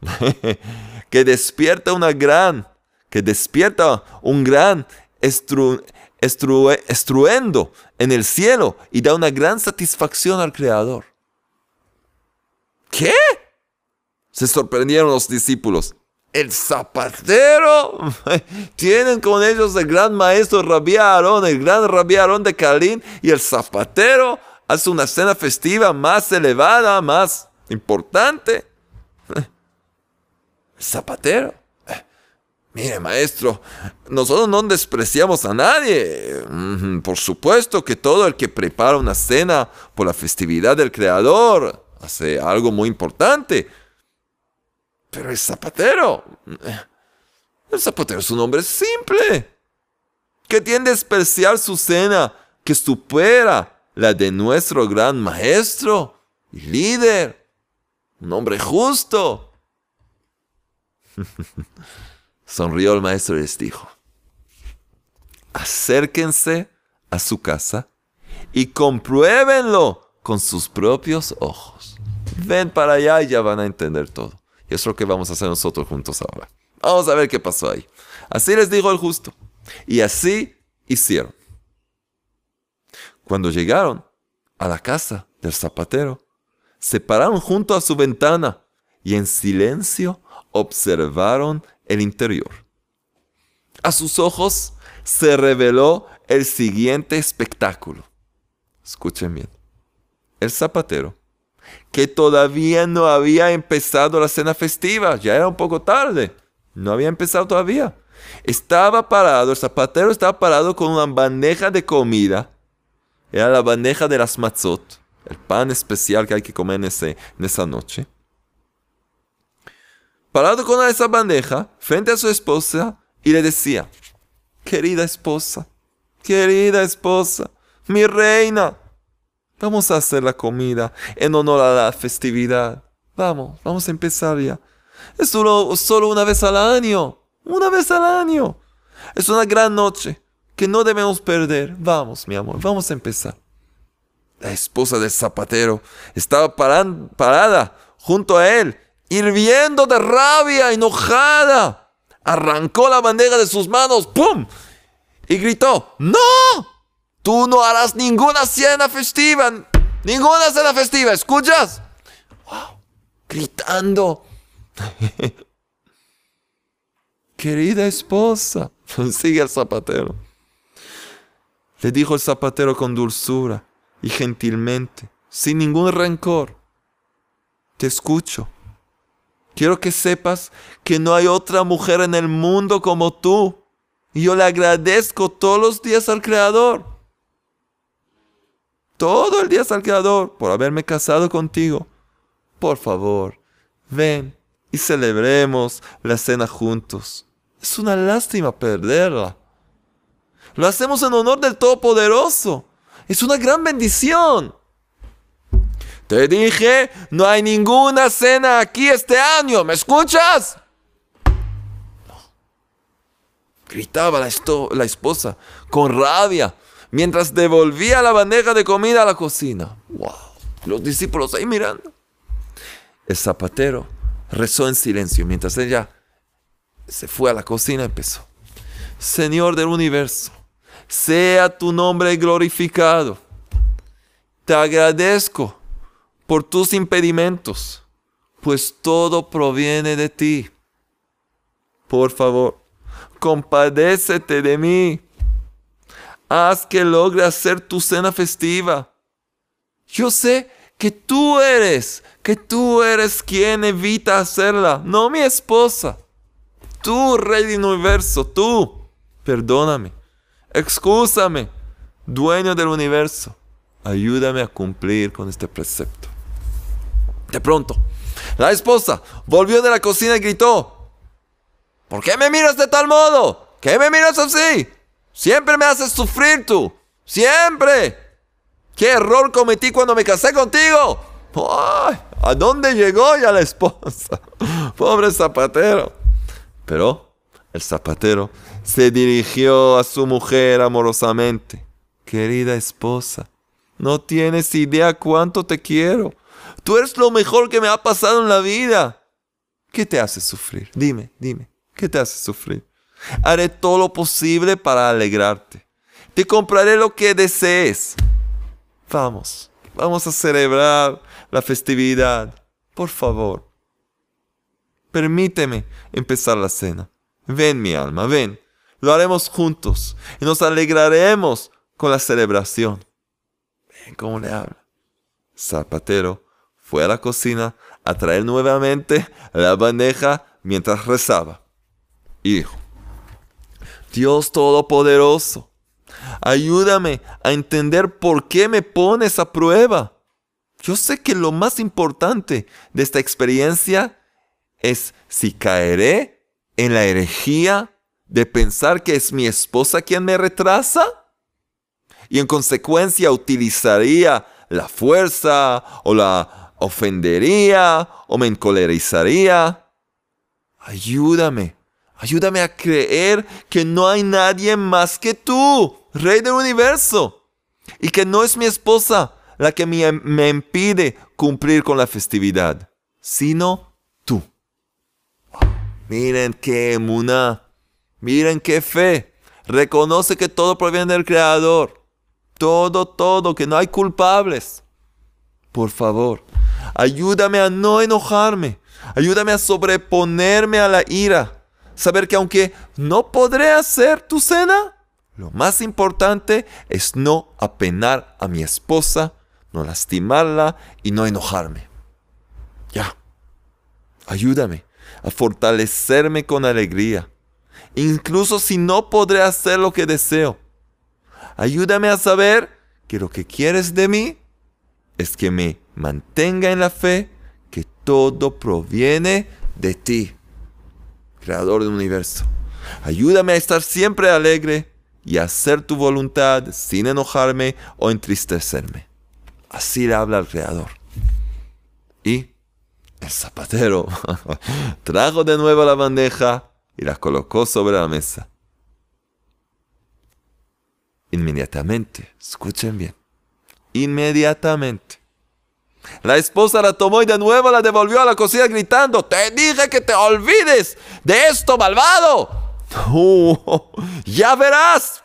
que 1.10 1.24
despierta 1.24 1.92
una 1.92 2.12
gran, 2.12 2.66
que 3.10 3.22
despierta 3.22 4.04
un 4.22 4.44
gran 4.44 4.86
estruendo 6.20 7.72
en 7.98 8.12
el 8.12 8.24
cielo 8.24 8.76
y 8.90 9.00
da 9.00 9.14
una 9.14 9.30
gran 9.30 9.60
satisfacción 9.60 10.40
al 10.40 10.52
Creador. 10.52 11.04
¿Qué? 12.90 13.14
Se 14.30 14.46
sorprendieron 14.46 15.10
los 15.10 15.28
discípulos. 15.28 15.94
El 16.32 16.52
zapatero. 16.52 17.98
Tienen 18.76 19.20
con 19.20 19.42
ellos 19.42 19.74
el 19.76 19.86
gran 19.86 20.14
maestro 20.14 20.62
Rabí 20.62 20.96
Aarón, 20.96 21.46
el 21.46 21.58
gran 21.58 21.88
Rabí 21.88 22.16
Aarón 22.16 22.42
de 22.42 22.54
Calín, 22.54 23.02
y 23.22 23.30
el 23.30 23.40
zapatero 23.40 24.38
hace 24.66 24.90
una 24.90 25.06
cena 25.06 25.34
festiva 25.34 25.92
más 25.92 26.30
elevada, 26.30 27.00
más 27.00 27.48
importante. 27.70 28.66
Zapatero. 30.80 31.54
Mire, 32.74 33.00
maestro, 33.00 33.60
nosotros 34.08 34.48
no 34.48 34.62
despreciamos 34.62 35.44
a 35.44 35.54
nadie. 35.54 36.44
Por 37.02 37.16
supuesto 37.16 37.84
que 37.84 37.96
todo 37.96 38.26
el 38.26 38.36
que 38.36 38.48
prepara 38.48 38.98
una 38.98 39.14
cena 39.14 39.68
por 39.94 40.06
la 40.06 40.14
festividad 40.14 40.76
del 40.76 40.92
Creador 40.92 41.84
hace 42.00 42.38
algo 42.38 42.70
muy 42.70 42.88
importante. 42.88 43.68
Pero 45.10 45.30
el 45.30 45.38
zapatero, 45.38 46.22
el 47.70 47.80
zapatero 47.80 48.20
es 48.20 48.30
un 48.30 48.40
hombre 48.40 48.62
simple, 48.62 49.48
que 50.46 50.60
tiende 50.60 50.90
a 50.90 50.94
despreciar 50.94 51.58
su 51.58 51.76
cena 51.76 52.32
que 52.62 52.74
supera 52.74 53.82
la 53.94 54.12
de 54.12 54.30
nuestro 54.30 54.86
gran 54.86 55.18
maestro 55.18 56.14
y 56.52 56.60
líder 56.60 57.38
un 58.20 58.32
hombre 58.32 58.58
justo. 58.58 59.52
Sonrió 62.48 62.94
el 62.94 63.02
maestro 63.02 63.36
y 63.36 63.42
les 63.42 63.58
dijo, 63.58 63.86
acérquense 65.52 66.70
a 67.10 67.18
su 67.18 67.42
casa 67.42 67.88
y 68.54 68.68
compruébenlo 68.68 70.14
con 70.22 70.40
sus 70.40 70.66
propios 70.66 71.34
ojos. 71.40 71.98
Ven 72.46 72.70
para 72.70 72.94
allá 72.94 73.20
y 73.20 73.28
ya 73.28 73.42
van 73.42 73.60
a 73.60 73.66
entender 73.66 74.08
todo. 74.08 74.40
Y 74.70 74.74
es 74.74 74.86
lo 74.86 74.96
que 74.96 75.04
vamos 75.04 75.28
a 75.28 75.34
hacer 75.34 75.46
nosotros 75.46 75.86
juntos 75.86 76.22
ahora. 76.22 76.48
Vamos 76.80 77.06
a 77.08 77.14
ver 77.14 77.28
qué 77.28 77.38
pasó 77.38 77.70
ahí. 77.70 77.86
Así 78.30 78.56
les 78.56 78.70
dijo 78.70 78.90
el 78.90 78.96
justo. 78.96 79.34
Y 79.86 80.00
así 80.00 80.56
hicieron. 80.86 81.34
Cuando 83.24 83.50
llegaron 83.50 84.02
a 84.56 84.68
la 84.68 84.78
casa 84.78 85.26
del 85.42 85.52
zapatero, 85.52 86.18
se 86.78 86.98
pararon 86.98 87.40
junto 87.40 87.74
a 87.74 87.82
su 87.82 87.94
ventana 87.94 88.64
y 89.02 89.16
en 89.16 89.26
silencio 89.26 90.22
observaron 90.50 91.62
el 91.88 92.00
interior. 92.00 92.50
A 93.82 93.92
sus 93.92 94.18
ojos 94.18 94.74
se 95.04 95.36
reveló 95.36 96.06
el 96.26 96.44
siguiente 96.44 97.16
espectáculo. 97.18 98.04
Escuchen 98.84 99.34
bien. 99.34 99.48
El 100.40 100.50
zapatero, 100.50 101.16
que 101.90 102.06
todavía 102.06 102.86
no 102.86 103.06
había 103.06 103.50
empezado 103.50 104.20
la 104.20 104.28
cena 104.28 104.54
festiva, 104.54 105.16
ya 105.16 105.34
era 105.34 105.48
un 105.48 105.56
poco 105.56 105.82
tarde, 105.82 106.34
no 106.74 106.92
había 106.92 107.08
empezado 107.08 107.46
todavía. 107.46 107.96
Estaba 108.44 109.08
parado, 109.08 109.50
el 109.50 109.56
zapatero 109.56 110.10
estaba 110.10 110.38
parado 110.38 110.74
con 110.76 110.92
una 110.92 111.06
bandeja 111.06 111.70
de 111.70 111.84
comida. 111.84 112.50
Era 113.32 113.48
la 113.48 113.62
bandeja 113.62 114.08
de 114.08 114.18
las 114.18 114.38
matzot, 114.38 115.00
el 115.26 115.36
pan 115.36 115.70
especial 115.70 116.26
que 116.26 116.34
hay 116.34 116.42
que 116.42 116.52
comer 116.52 116.76
en, 116.82 116.84
en 116.84 117.44
esa 117.44 117.66
noche. 117.66 118.06
Parado 120.38 120.64
con 120.64 120.88
esa 120.88 121.08
bandeja, 121.08 121.68
frente 121.80 122.12
a 122.12 122.16
su 122.16 122.28
esposa, 122.28 122.96
y 123.24 123.32
le 123.32 123.42
decía, 123.42 123.90
querida 124.62 125.02
esposa, 125.02 125.66
querida 126.22 126.82
esposa, 126.82 127.50
mi 127.88 128.06
reina, 128.06 128.78
vamos 129.58 129.90
a 129.90 129.96
hacer 129.96 130.22
la 130.22 130.32
comida 130.32 130.92
en 131.16 131.34
honor 131.34 131.60
a 131.60 131.74
la 131.74 131.92
festividad. 131.92 132.84
Vamos, 133.16 133.58
vamos 133.64 133.88
a 133.88 133.90
empezar 133.90 134.38
ya. 134.38 134.60
Es 135.18 135.28
solo, 135.28 135.74
solo 135.74 136.08
una 136.08 136.22
vez 136.22 136.40
al 136.44 136.56
año, 136.56 137.18
una 137.44 137.68
vez 137.68 137.90
al 137.90 138.04
año. 138.04 138.60
Es 139.16 139.28
una 139.28 139.44
gran 139.44 139.74
noche 139.74 140.22
que 140.54 140.68
no 140.68 140.84
debemos 140.84 141.20
perder. 141.20 141.74
Vamos, 141.76 142.28
mi 142.28 142.36
amor, 142.36 142.60
vamos 142.60 142.88
a 142.88 142.94
empezar. 142.94 143.36
La 144.38 144.52
esposa 144.52 145.00
del 145.00 145.10
zapatero 145.10 145.82
estaba 146.14 146.54
parada 146.54 147.76
junto 147.98 148.38
a 148.38 148.48
él, 148.48 148.78
hirviendo 149.08 149.86
de 149.86 149.98
rabia, 149.98 150.72
enojada. 150.72 151.92
Arrancó 152.24 152.88
la 152.88 153.00
bandeja 153.00 153.38
de 153.38 153.46
sus 153.46 153.68
manos, 153.68 154.06
¡pum! 154.06 154.46
y 155.28 155.36
gritó, 155.36 155.94
¡No! 155.98 156.18
Tú 157.22 157.46
no 157.46 157.62
harás 157.62 157.94
ninguna 157.94 158.46
cena 158.46 158.88
festiva, 158.88 159.52
ninguna 160.04 160.50
cena 160.50 160.72
festiva, 160.72 161.12
¿escuchas? 161.12 161.82
¡Wow! 162.50 162.80
Gritando. 163.28 164.24
Querida 167.36 167.86
esposa, 167.86 168.70
sigue 169.12 169.42
el 169.42 169.48
zapatero. 169.48 170.14
Le 171.80 171.92
dijo 171.92 172.14
el 172.14 172.20
zapatero 172.20 172.76
con 172.76 172.94
dulzura 172.94 173.64
y 174.02 174.08
gentilmente, 174.08 175.08
sin 175.28 175.58
ningún 175.58 175.92
rencor. 175.92 176.56
Te 177.76 177.86
escucho. 177.86 178.48
Quiero 179.58 179.80
que 179.80 179.90
sepas 179.90 180.52
que 180.84 181.00
no 181.00 181.16
hay 181.16 181.26
otra 181.26 181.64
mujer 181.64 182.00
en 182.00 182.14
el 182.14 182.28
mundo 182.28 182.80
como 182.80 183.12
tú. 183.12 183.64
Y 184.14 184.22
yo 184.22 184.36
le 184.36 184.44
agradezco 184.44 185.28
todos 185.28 185.58
los 185.58 185.82
días 185.82 186.08
al 186.08 186.22
Creador. 186.22 186.86
Todo 188.96 189.40
el 189.40 189.48
día 189.48 189.62
al 189.68 189.82
Creador 189.82 190.36
por 190.38 190.52
haberme 190.52 190.84
casado 190.84 191.28
contigo. 191.28 191.88
Por 192.60 192.76
favor, 192.76 193.40
ven 193.90 194.38
y 194.70 194.78
celebremos 194.78 195.82
la 196.04 196.16
cena 196.16 196.46
juntos. 196.46 197.26
Es 197.60 197.80
una 197.80 197.96
lástima 197.96 198.56
perderla. 198.56 199.36
Lo 200.54 200.68
hacemos 200.68 201.02
en 201.02 201.12
honor 201.14 201.40
del 201.40 201.56
Todopoderoso. 201.56 202.64
Es 203.08 203.24
una 203.24 203.36
gran 203.36 203.64
bendición. 203.64 204.54
Te 206.08 206.26
dije, 206.26 206.90
no 207.10 207.26
hay 207.26 207.42
ninguna 207.42 208.08
cena 208.08 208.60
aquí 208.60 208.88
este 208.88 209.20
año. 209.20 209.62
¿Me 209.62 209.74
escuchas? 209.74 210.56
Gritaba 213.68 214.18
la, 214.18 214.28
la 214.72 214.84
esposa 214.84 215.36
con 215.68 216.00
rabia 216.00 216.54
mientras 216.90 217.34
devolvía 217.34 218.00
la 218.00 218.12
bandeja 218.12 218.54
de 218.54 218.64
comida 218.64 219.02
a 219.02 219.04
la 219.04 219.14
cocina. 219.14 219.76
¡Wow! 219.88 220.14
Los 220.64 220.82
discípulos 220.82 221.34
ahí 221.34 221.44
mirando. 221.44 221.92
El 223.06 223.16
zapatero 223.16 223.86
rezó 224.30 224.66
en 224.66 224.74
silencio 224.74 225.26
mientras 225.26 225.58
ella 225.58 225.90
se 226.86 227.06
fue 227.06 227.30
a 227.30 227.34
la 227.34 227.42
cocina 227.42 227.82
y 227.82 227.86
empezó. 227.86 228.26
Señor 228.98 229.56
del 229.56 229.66
universo, 229.66 230.32
sea 230.86 231.50
tu 231.50 231.70
nombre 231.70 232.16
glorificado. 232.16 233.18
Te 234.46 234.54
agradezco 234.54 235.58
por 236.28 236.44
tus 236.44 236.74
impedimentos, 236.74 237.82
pues 238.42 238.74
todo 238.82 239.30
proviene 239.30 239.96
de 239.96 240.10
ti. 240.10 240.50
Por 241.86 242.10
favor, 242.10 242.62
compadécete 243.18 244.42
de 244.42 244.58
mí. 244.58 245.00
Haz 246.28 246.66
que 246.66 246.84
logre 246.84 247.24
hacer 247.24 247.62
tu 247.62 247.80
cena 247.80 248.12
festiva. 248.12 248.92
Yo 249.86 250.10
sé 250.10 250.50
que 250.76 250.90
tú 250.90 251.40
eres, 251.40 252.04
que 252.22 252.36
tú 252.36 252.82
eres 252.82 253.22
quien 253.22 253.64
evita 253.64 254.18
hacerla, 254.18 254.82
no 254.84 255.08
mi 255.08 255.20
esposa. 255.20 255.96
Tú, 256.82 257.16
Rey 257.16 257.46
del 257.46 257.64
Universo, 257.64 258.26
tú, 258.26 258.86
perdóname, 259.24 259.94
excúsame, 260.52 261.48
dueño 262.04 262.54
del 262.54 262.68
universo, 262.68 263.34
ayúdame 263.82 264.42
a 264.42 264.46
cumplir 264.46 265.10
con 265.10 265.30
este 265.30 265.48
precepto. 265.48 266.07
De 267.30 267.40
pronto, 267.40 267.76
la 268.38 268.50
esposa 268.50 269.02
volvió 269.26 269.62
de 269.62 269.70
la 269.70 269.80
cocina 269.80 270.16
y 270.16 270.20
gritó, 270.20 270.78
¿Por 271.88 272.02
qué 272.02 272.16
me 272.16 272.30
miras 272.30 272.56
de 272.56 272.66
tal 272.66 272.86
modo? 272.86 273.48
¿Qué 273.60 273.78
me 273.78 273.90
miras 273.90 274.18
así? 274.18 274.68
Siempre 275.12 275.56
me 275.56 275.64
haces 275.64 275.90
sufrir 275.90 276.44
tú. 276.46 276.72
Siempre. 277.04 277.96
¿Qué 278.76 278.90
error 278.90 279.32
cometí 279.32 279.72
cuando 279.72 279.94
me 279.94 280.04
casé 280.04 280.32
contigo? 280.32 281.00
¿A 282.22 282.34
dónde 282.36 282.74
llegó 282.74 283.16
ya 283.16 283.32
la 283.32 283.40
esposa? 283.40 284.20
Pobre 284.76 285.10
zapatero. 285.10 285.92
Pero 286.64 287.14
el 287.52 287.62
zapatero 287.62 288.30
se 288.62 288.90
dirigió 288.90 289.78
a 289.78 289.84
su 289.84 290.06
mujer 290.06 290.60
amorosamente. 290.60 291.64
Querida 292.04 292.54
esposa, 292.54 293.28
no 293.78 294.00
tienes 294.00 294.54
idea 294.54 294.94
cuánto 294.94 295.44
te 295.44 295.60
quiero. 295.60 296.14
Tú 296.64 296.76
eres 296.76 296.96
lo 296.96 297.10
mejor 297.10 297.48
que 297.48 297.60
me 297.60 297.68
ha 297.68 297.82
pasado 297.82 298.22
en 298.22 298.28
la 298.28 298.40
vida. 298.40 299.02
¿Qué 299.72 299.86
te 299.86 300.00
hace 300.00 300.20
sufrir? 300.20 300.70
Dime, 300.74 301.12
dime. 301.18 301.50
¿Qué 301.74 301.88
te 301.88 301.98
hace 301.98 302.18
sufrir? 302.18 302.66
Haré 303.22 303.48
todo 303.48 303.78
lo 303.78 303.92
posible 303.92 304.56
para 304.56 304.90
alegrarte. 304.90 305.66
Te 306.14 306.26
compraré 306.26 306.76
lo 306.76 306.94
que 306.94 307.14
desees. 307.14 307.94
Vamos, 308.90 309.50
vamos 309.74 310.06
a 310.06 310.12
celebrar 310.12 311.00
la 311.30 311.42
festividad. 311.42 312.34
Por 312.74 312.88
favor. 312.88 313.48
Permíteme 314.90 315.64
empezar 315.92 316.36
la 316.36 316.48
cena. 316.48 316.90
Ven 317.26 317.60
mi 317.60 317.74
alma, 317.74 318.06
ven. 318.06 318.40
Lo 318.80 318.92
haremos 318.92 319.28
juntos 319.28 319.96
y 320.20 320.24
nos 320.24 320.40
alegraremos 320.42 321.50
con 321.76 321.90
la 321.90 321.98
celebración. 321.98 322.84
Ven 323.68 323.94
cómo 323.94 324.18
le 324.18 324.28
habla. 324.28 324.64
Zapatero 325.36 326.27
fue 326.68 326.84
a 326.84 326.88
la 326.88 327.00
cocina 327.00 327.56
a 327.82 327.94
traer 327.94 328.26
nuevamente 328.26 329.08
la 329.32 329.56
bandeja 329.56 330.26
mientras 330.42 330.84
rezaba. 330.84 331.40
Hijo, 332.22 332.54
Dios 333.90 334.32
Todopoderoso, 334.32 335.50
ayúdame 336.20 337.00
a 337.24 337.32
entender 337.32 337.98
por 337.98 338.28
qué 338.28 338.48
me 338.48 338.60
pones 338.60 339.18
a 339.18 339.32
prueba. 339.32 339.94
Yo 340.60 340.76
sé 340.76 341.00
que 341.00 341.14
lo 341.14 341.32
más 341.32 341.58
importante 341.58 342.46
de 342.74 342.82
esta 342.82 342.98
experiencia 342.98 343.98
es 344.58 344.92
si 345.08 345.32
caeré 345.32 346.28
en 346.58 346.74
la 346.74 346.84
herejía 346.84 347.72
de 348.04 348.26
pensar 348.26 348.82
que 348.82 348.94
es 348.94 349.10
mi 349.10 349.26
esposa 349.26 349.80
quien 349.80 350.04
me 350.04 350.18
retrasa 350.18 350.84
y 352.10 352.18
en 352.18 352.26
consecuencia 352.26 353.10
utilizaría 353.10 354.26
la 354.50 354.68
fuerza 354.68 355.64
o 355.84 355.94
la 355.94 356.47
ofendería 356.58 357.88
o 358.06 358.18
me 358.18 358.26
encolerizaría. 358.26 359.64
Ayúdame 360.58 361.58
Ayúdame 361.98 362.40
a 362.40 362.54
creer 362.54 363.26
que 363.48 363.64
no 363.64 363.88
hay 363.88 364.04
nadie 364.04 364.56
más 364.56 364.98
que 364.98 365.14
tú, 365.14 365.76
Rey 365.92 366.20
del 366.20 366.34
universo, 366.34 367.28
y 367.80 367.88
que 367.88 368.06
no 368.06 368.22
es 368.22 368.36
mi 368.36 368.44
esposa 368.44 369.14
la 369.36 369.50
que 369.50 369.66
me, 369.66 370.28
impide 370.28 370.96
cumplir 371.16 371.64
con 371.64 371.76
la 371.76 371.88
festividad, 371.88 372.70
sino 373.00 373.74
tú. 374.04 374.22
Miren 375.88 376.34
qué 376.34 376.74
emuna, 376.74 377.42
miren 378.00 378.40
qué 378.40 378.60
fe. 378.60 379.14
Reconoce 379.46 380.16
que 380.16 380.28
todo 380.28 380.56
proviene 380.56 380.92
del 380.92 381.04
Creador. 381.04 381.84
Todo, 382.38 382.86
todo, 382.86 383.34
que 383.34 383.46
no 383.46 383.56
hay 383.56 383.66
culpables. 383.66 384.62
Por 385.50 385.70
favor, 385.70 386.22
Ayúdame 386.74 387.40
a 387.40 387.50
no 387.50 387.80
enojarme. 387.80 388.58
Ayúdame 388.94 389.32
a 389.32 389.38
sobreponerme 389.38 390.58
a 390.58 390.68
la 390.68 390.82
ira. 390.86 391.44
Saber 391.74 392.08
que 392.08 392.16
aunque 392.16 392.52
no 392.76 393.12
podré 393.12 393.52
hacer 393.52 394.00
tu 394.00 394.20
cena, 394.20 394.74
lo 395.16 395.30
más 395.30 395.60
importante 395.60 396.46
es 396.68 396.96
no 396.96 397.34
apenar 397.38 398.16
a 398.20 398.28
mi 398.28 398.42
esposa, 398.42 399.14
no 399.52 399.64
lastimarla 399.64 400.56
y 400.82 400.92
no 400.92 401.06
enojarme. 401.06 401.68
Ya. 402.72 402.96
Ayúdame 404.06 404.64
a 405.02 405.10
fortalecerme 405.10 406.24
con 406.24 406.44
alegría, 406.44 407.10
incluso 407.74 408.38
si 408.38 408.58
no 408.58 408.90
podré 408.90 409.22
hacer 409.22 409.58
lo 409.58 409.72
que 409.72 409.86
deseo. 409.86 410.38
Ayúdame 411.36 411.88
a 411.88 411.96
saber 411.96 412.48
que 412.86 412.98
lo 412.98 413.10
que 413.10 413.24
quieres 413.24 413.74
de 413.74 413.88
mí 413.88 414.17
es 414.98 415.16
que 415.16 415.30
me 415.30 415.58
mantenga 415.74 416.50
en 416.50 416.60
la 416.60 416.70
fe 416.70 417.08
que 417.50 417.64
todo 417.84 418.38
proviene 418.38 419.28
de 419.54 419.74
ti, 419.74 420.12
creador 421.20 421.62
del 421.62 421.72
universo. 421.72 422.26
Ayúdame 422.82 423.32
a 423.32 423.36
estar 423.36 423.62
siempre 423.62 424.10
alegre 424.10 424.70
y 425.04 425.18
a 425.18 425.22
hacer 425.24 425.62
tu 425.62 425.76
voluntad 425.76 426.52
sin 426.52 426.86
enojarme 426.86 427.56
o 427.78 427.90
entristecerme. 427.90 428.86
Así 429.48 429.86
le 429.86 429.94
habla 429.94 430.18
el 430.18 430.26
creador. 430.26 430.68
Y 432.04 432.30
el 433.00 433.10
zapatero 433.10 433.86
trajo 434.84 435.24
de 435.24 435.38
nuevo 435.38 435.64
la 435.64 435.74
bandeja 435.74 436.50
y 436.76 436.84
la 436.84 436.96
colocó 436.96 437.46
sobre 437.46 437.76
la 437.76 437.88
mesa. 437.88 438.28
Inmediatamente, 441.10 442.14
escuchen 442.20 442.76
bien, 442.76 442.94
inmediatamente. 443.82 444.98
La 446.02 446.16
esposa 446.16 446.62
la 446.62 446.72
tomó 446.72 447.02
y 447.02 447.06
de 447.06 447.18
nuevo 447.18 447.50
la 447.50 447.62
devolvió 447.62 448.00
a 448.00 448.04
la 448.04 448.14
cocina 448.14 448.46
gritando, 448.46 449.04
te 449.04 449.30
dije 449.30 449.68
que 449.68 449.80
te 449.80 449.94
olvides 449.94 450.76
de 451.04 451.26
esto, 451.26 451.56
malvado. 451.56 452.28
ya 454.04 454.34
verás, 454.36 455.02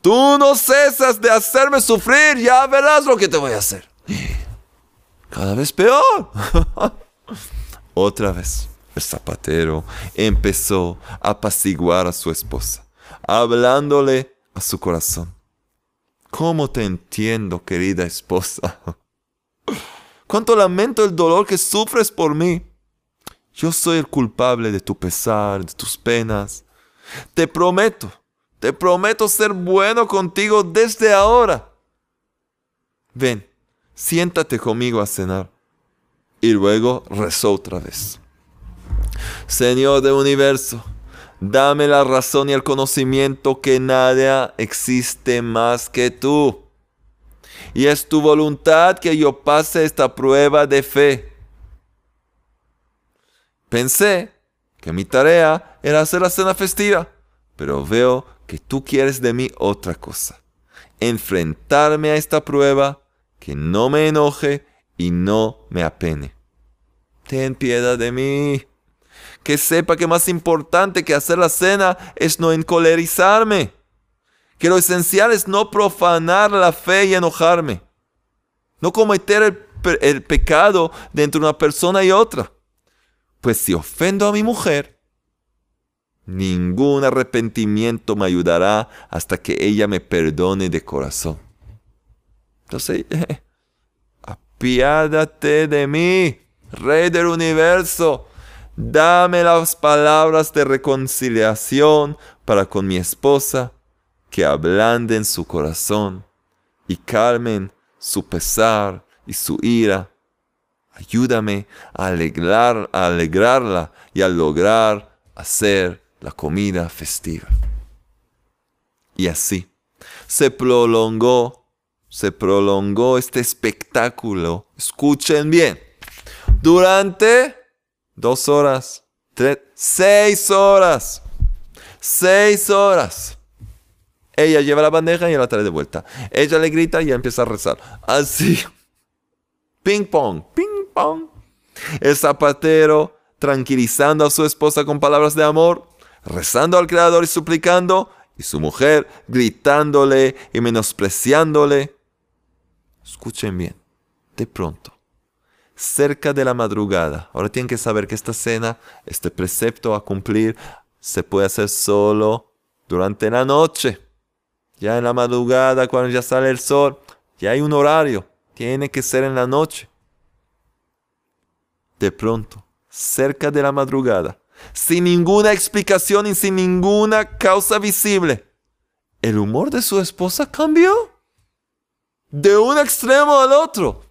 tú 0.00 0.38
no 0.38 0.54
cesas 0.54 1.20
de 1.20 1.30
hacerme 1.30 1.80
sufrir, 1.80 2.38
ya 2.38 2.66
verás 2.66 3.04
lo 3.04 3.16
que 3.16 3.28
te 3.28 3.36
voy 3.36 3.52
a 3.52 3.58
hacer. 3.58 3.88
Cada 5.30 5.54
vez 5.54 5.72
peor. 5.72 6.30
Otra 7.94 8.32
vez, 8.32 8.68
el 8.94 9.02
zapatero 9.02 9.84
empezó 10.14 10.98
a 11.20 11.30
apaciguar 11.30 12.06
a 12.06 12.12
su 12.12 12.30
esposa, 12.30 12.84
hablándole 13.26 14.34
a 14.54 14.60
su 14.60 14.78
corazón. 14.78 15.37
¿Cómo 16.30 16.70
te 16.70 16.84
entiendo, 16.84 17.64
querida 17.64 18.04
esposa? 18.04 18.80
Cuánto 20.26 20.54
lamento 20.54 21.04
el 21.04 21.16
dolor 21.16 21.46
que 21.46 21.56
sufres 21.56 22.10
por 22.10 22.34
mí. 22.34 22.62
Yo 23.54 23.72
soy 23.72 23.98
el 23.98 24.06
culpable 24.06 24.70
de 24.70 24.80
tu 24.80 24.96
pesar, 24.96 25.64
de 25.64 25.72
tus 25.72 25.96
penas. 25.96 26.64
Te 27.34 27.48
prometo, 27.48 28.12
te 28.60 28.72
prometo 28.72 29.26
ser 29.26 29.52
bueno 29.52 30.06
contigo 30.06 30.62
desde 30.62 31.12
ahora. 31.12 31.72
Ven, 33.14 33.44
siéntate 33.94 34.58
conmigo 34.58 35.00
a 35.00 35.06
cenar. 35.06 35.50
Y 36.40 36.52
luego 36.52 37.02
rezó 37.10 37.54
otra 37.54 37.80
vez. 37.80 38.20
Señor 39.48 40.02
del 40.02 40.12
universo, 40.12 40.84
dame 41.40 41.88
la 41.88 42.04
razón 42.04 42.48
y 42.48 42.52
el 42.52 42.62
conocimiento 42.62 43.60
que 43.60 43.80
nada 43.80 44.54
existe 44.58 45.42
más 45.42 45.88
que 45.88 46.10
tú. 46.10 46.64
Y 47.74 47.86
es 47.86 48.08
tu 48.08 48.20
voluntad 48.20 48.98
que 48.98 49.16
yo 49.16 49.40
pase 49.40 49.84
esta 49.84 50.14
prueba 50.14 50.66
de 50.66 50.82
fe. 50.82 51.32
Pensé 53.68 54.32
que 54.80 54.92
mi 54.92 55.04
tarea 55.04 55.78
era 55.82 56.00
hacer 56.00 56.22
la 56.22 56.30
cena 56.30 56.54
festiva, 56.54 57.08
pero 57.56 57.84
veo 57.84 58.24
que 58.46 58.58
tú 58.58 58.84
quieres 58.84 59.20
de 59.20 59.34
mí 59.34 59.50
otra 59.58 59.94
cosa. 59.94 60.40
Enfrentarme 61.00 62.10
a 62.10 62.16
esta 62.16 62.44
prueba, 62.44 63.02
que 63.38 63.54
no 63.54 63.90
me 63.90 64.08
enoje 64.08 64.66
y 64.96 65.10
no 65.10 65.66
me 65.70 65.82
apene. 65.82 66.34
Ten 67.26 67.54
piedad 67.54 67.98
de 67.98 68.10
mí. 68.10 68.64
Que 69.48 69.56
sepa 69.56 69.96
que 69.96 70.06
más 70.06 70.28
importante 70.28 71.02
que 71.02 71.14
hacer 71.14 71.38
la 71.38 71.48
cena 71.48 71.96
es 72.16 72.38
no 72.38 72.52
encolerizarme. 72.52 73.72
Que 74.58 74.68
lo 74.68 74.76
esencial 74.76 75.32
es 75.32 75.48
no 75.48 75.70
profanar 75.70 76.50
la 76.50 76.70
fe 76.70 77.06
y 77.06 77.14
enojarme. 77.14 77.80
No 78.82 78.92
cometer 78.92 79.66
el, 80.02 80.22
pecado 80.22 80.92
de 81.14 81.22
entre 81.22 81.40
una 81.40 81.56
persona 81.56 82.04
y 82.04 82.10
otra. 82.10 82.52
Pues 83.40 83.56
si 83.56 83.72
ofendo 83.72 84.28
a 84.28 84.32
mi 84.32 84.42
mujer, 84.42 85.00
ningún 86.26 87.02
arrepentimiento 87.04 88.16
me 88.16 88.26
ayudará 88.26 88.90
hasta 89.08 89.38
que 89.38 89.56
ella 89.58 89.88
me 89.88 90.00
perdone 90.00 90.68
de 90.68 90.84
corazón. 90.84 91.38
Entonces, 92.64 93.06
apiádate 94.22 95.68
de 95.68 95.86
mí, 95.86 96.38
Rey 96.70 97.08
del 97.08 97.28
universo. 97.28 98.27
Dame 98.80 99.42
las 99.42 99.74
palabras 99.74 100.52
de 100.52 100.64
reconciliación 100.64 102.16
para 102.44 102.64
con 102.64 102.86
mi 102.86 102.96
esposa, 102.96 103.72
que 104.30 104.44
ablanden 104.44 105.24
su 105.24 105.44
corazón 105.44 106.24
y 106.86 106.94
calmen 106.96 107.72
su 107.98 108.24
pesar 108.28 109.04
y 109.26 109.32
su 109.32 109.58
ira. 109.62 110.08
Ayúdame 110.92 111.66
a, 111.92 112.06
alegrar, 112.06 112.88
a 112.92 113.06
alegrarla 113.08 113.90
y 114.14 114.22
a 114.22 114.28
lograr 114.28 115.18
hacer 115.34 116.00
la 116.20 116.30
comida 116.30 116.88
festiva. 116.88 117.48
Y 119.16 119.26
así 119.26 119.68
se 120.28 120.52
prolongó 120.52 121.66
se 122.08 122.30
prolongó 122.30 123.18
este 123.18 123.40
espectáculo. 123.40 124.68
Escuchen 124.76 125.50
bien. 125.50 125.80
Durante 126.62 127.57
dos 128.20 128.48
horas, 128.48 129.04
tres, 129.34 129.58
seis 129.74 130.50
horas. 130.50 131.22
Seis 132.00 132.70
horas. 132.70 133.38
Ella 134.36 134.60
lleva 134.60 134.82
la 134.82 134.90
bandeja 134.90 135.30
y 135.30 135.36
la 135.36 135.48
trae 135.48 135.64
de 135.64 135.70
vuelta. 135.70 136.04
Ella 136.30 136.58
le 136.58 136.70
grita 136.70 137.02
y 137.02 137.10
empieza 137.10 137.42
a 137.42 137.44
rezar. 137.44 137.78
Así. 138.06 138.58
Ping 139.82 140.04
pong, 140.04 140.42
ping 140.54 140.86
pong. 140.94 141.24
El 142.00 142.16
zapatero 142.16 143.16
tranquilizando 143.38 144.24
a 144.24 144.30
su 144.30 144.44
esposa 144.44 144.84
con 144.84 145.00
palabras 145.00 145.34
de 145.34 145.44
amor, 145.44 145.88
rezando 146.24 146.78
al 146.78 146.86
Creador 146.86 147.24
y 147.24 147.28
suplicando, 147.28 148.10
y 148.36 148.42
su 148.42 148.60
mujer 148.60 149.08
gritándole 149.26 150.36
y 150.52 150.60
menospreciándole. 150.60 151.96
Escuchen 153.04 153.56
bien, 153.58 153.76
de 154.36 154.46
pronto, 154.46 154.97
cerca 155.78 156.32
de 156.32 156.44
la 156.44 156.54
madrugada, 156.54 157.30
ahora 157.32 157.48
tienen 157.48 157.68
que 157.68 157.78
saber 157.78 158.08
que 158.08 158.16
esta 158.16 158.32
cena, 158.32 158.78
este 159.06 159.30
precepto 159.30 159.94
a 159.94 160.04
cumplir, 160.04 160.56
se 160.98 161.22
puede 161.22 161.46
hacer 161.46 161.68
solo 161.68 162.52
durante 162.88 163.30
la 163.30 163.44
noche. 163.44 164.00
Ya 164.80 164.98
en 164.98 165.04
la 165.04 165.12
madrugada, 165.12 165.86
cuando 165.86 166.10
ya 166.10 166.20
sale 166.20 166.50
el 166.50 166.58
sol, 166.58 166.98
ya 167.38 167.52
hay 167.52 167.60
un 167.60 167.72
horario, 167.72 168.26
tiene 168.54 168.90
que 168.90 169.02
ser 169.02 169.22
en 169.22 169.36
la 169.36 169.46
noche. 169.46 169.88
De 172.00 172.10
pronto, 172.10 172.64
cerca 172.88 173.50
de 173.52 173.62
la 173.62 173.70
madrugada, 173.70 174.38
sin 174.72 175.04
ninguna 175.04 175.52
explicación 175.52 176.26
y 176.26 176.34
sin 176.34 176.56
ninguna 176.56 177.38
causa 177.38 177.78
visible, 177.78 178.44
el 179.22 179.38
humor 179.38 179.70
de 179.70 179.82
su 179.82 180.00
esposa 180.00 180.50
cambió 180.50 180.92
de 182.30 182.56
un 182.56 182.78
extremo 182.78 183.38
al 183.38 183.52
otro. 183.52 184.07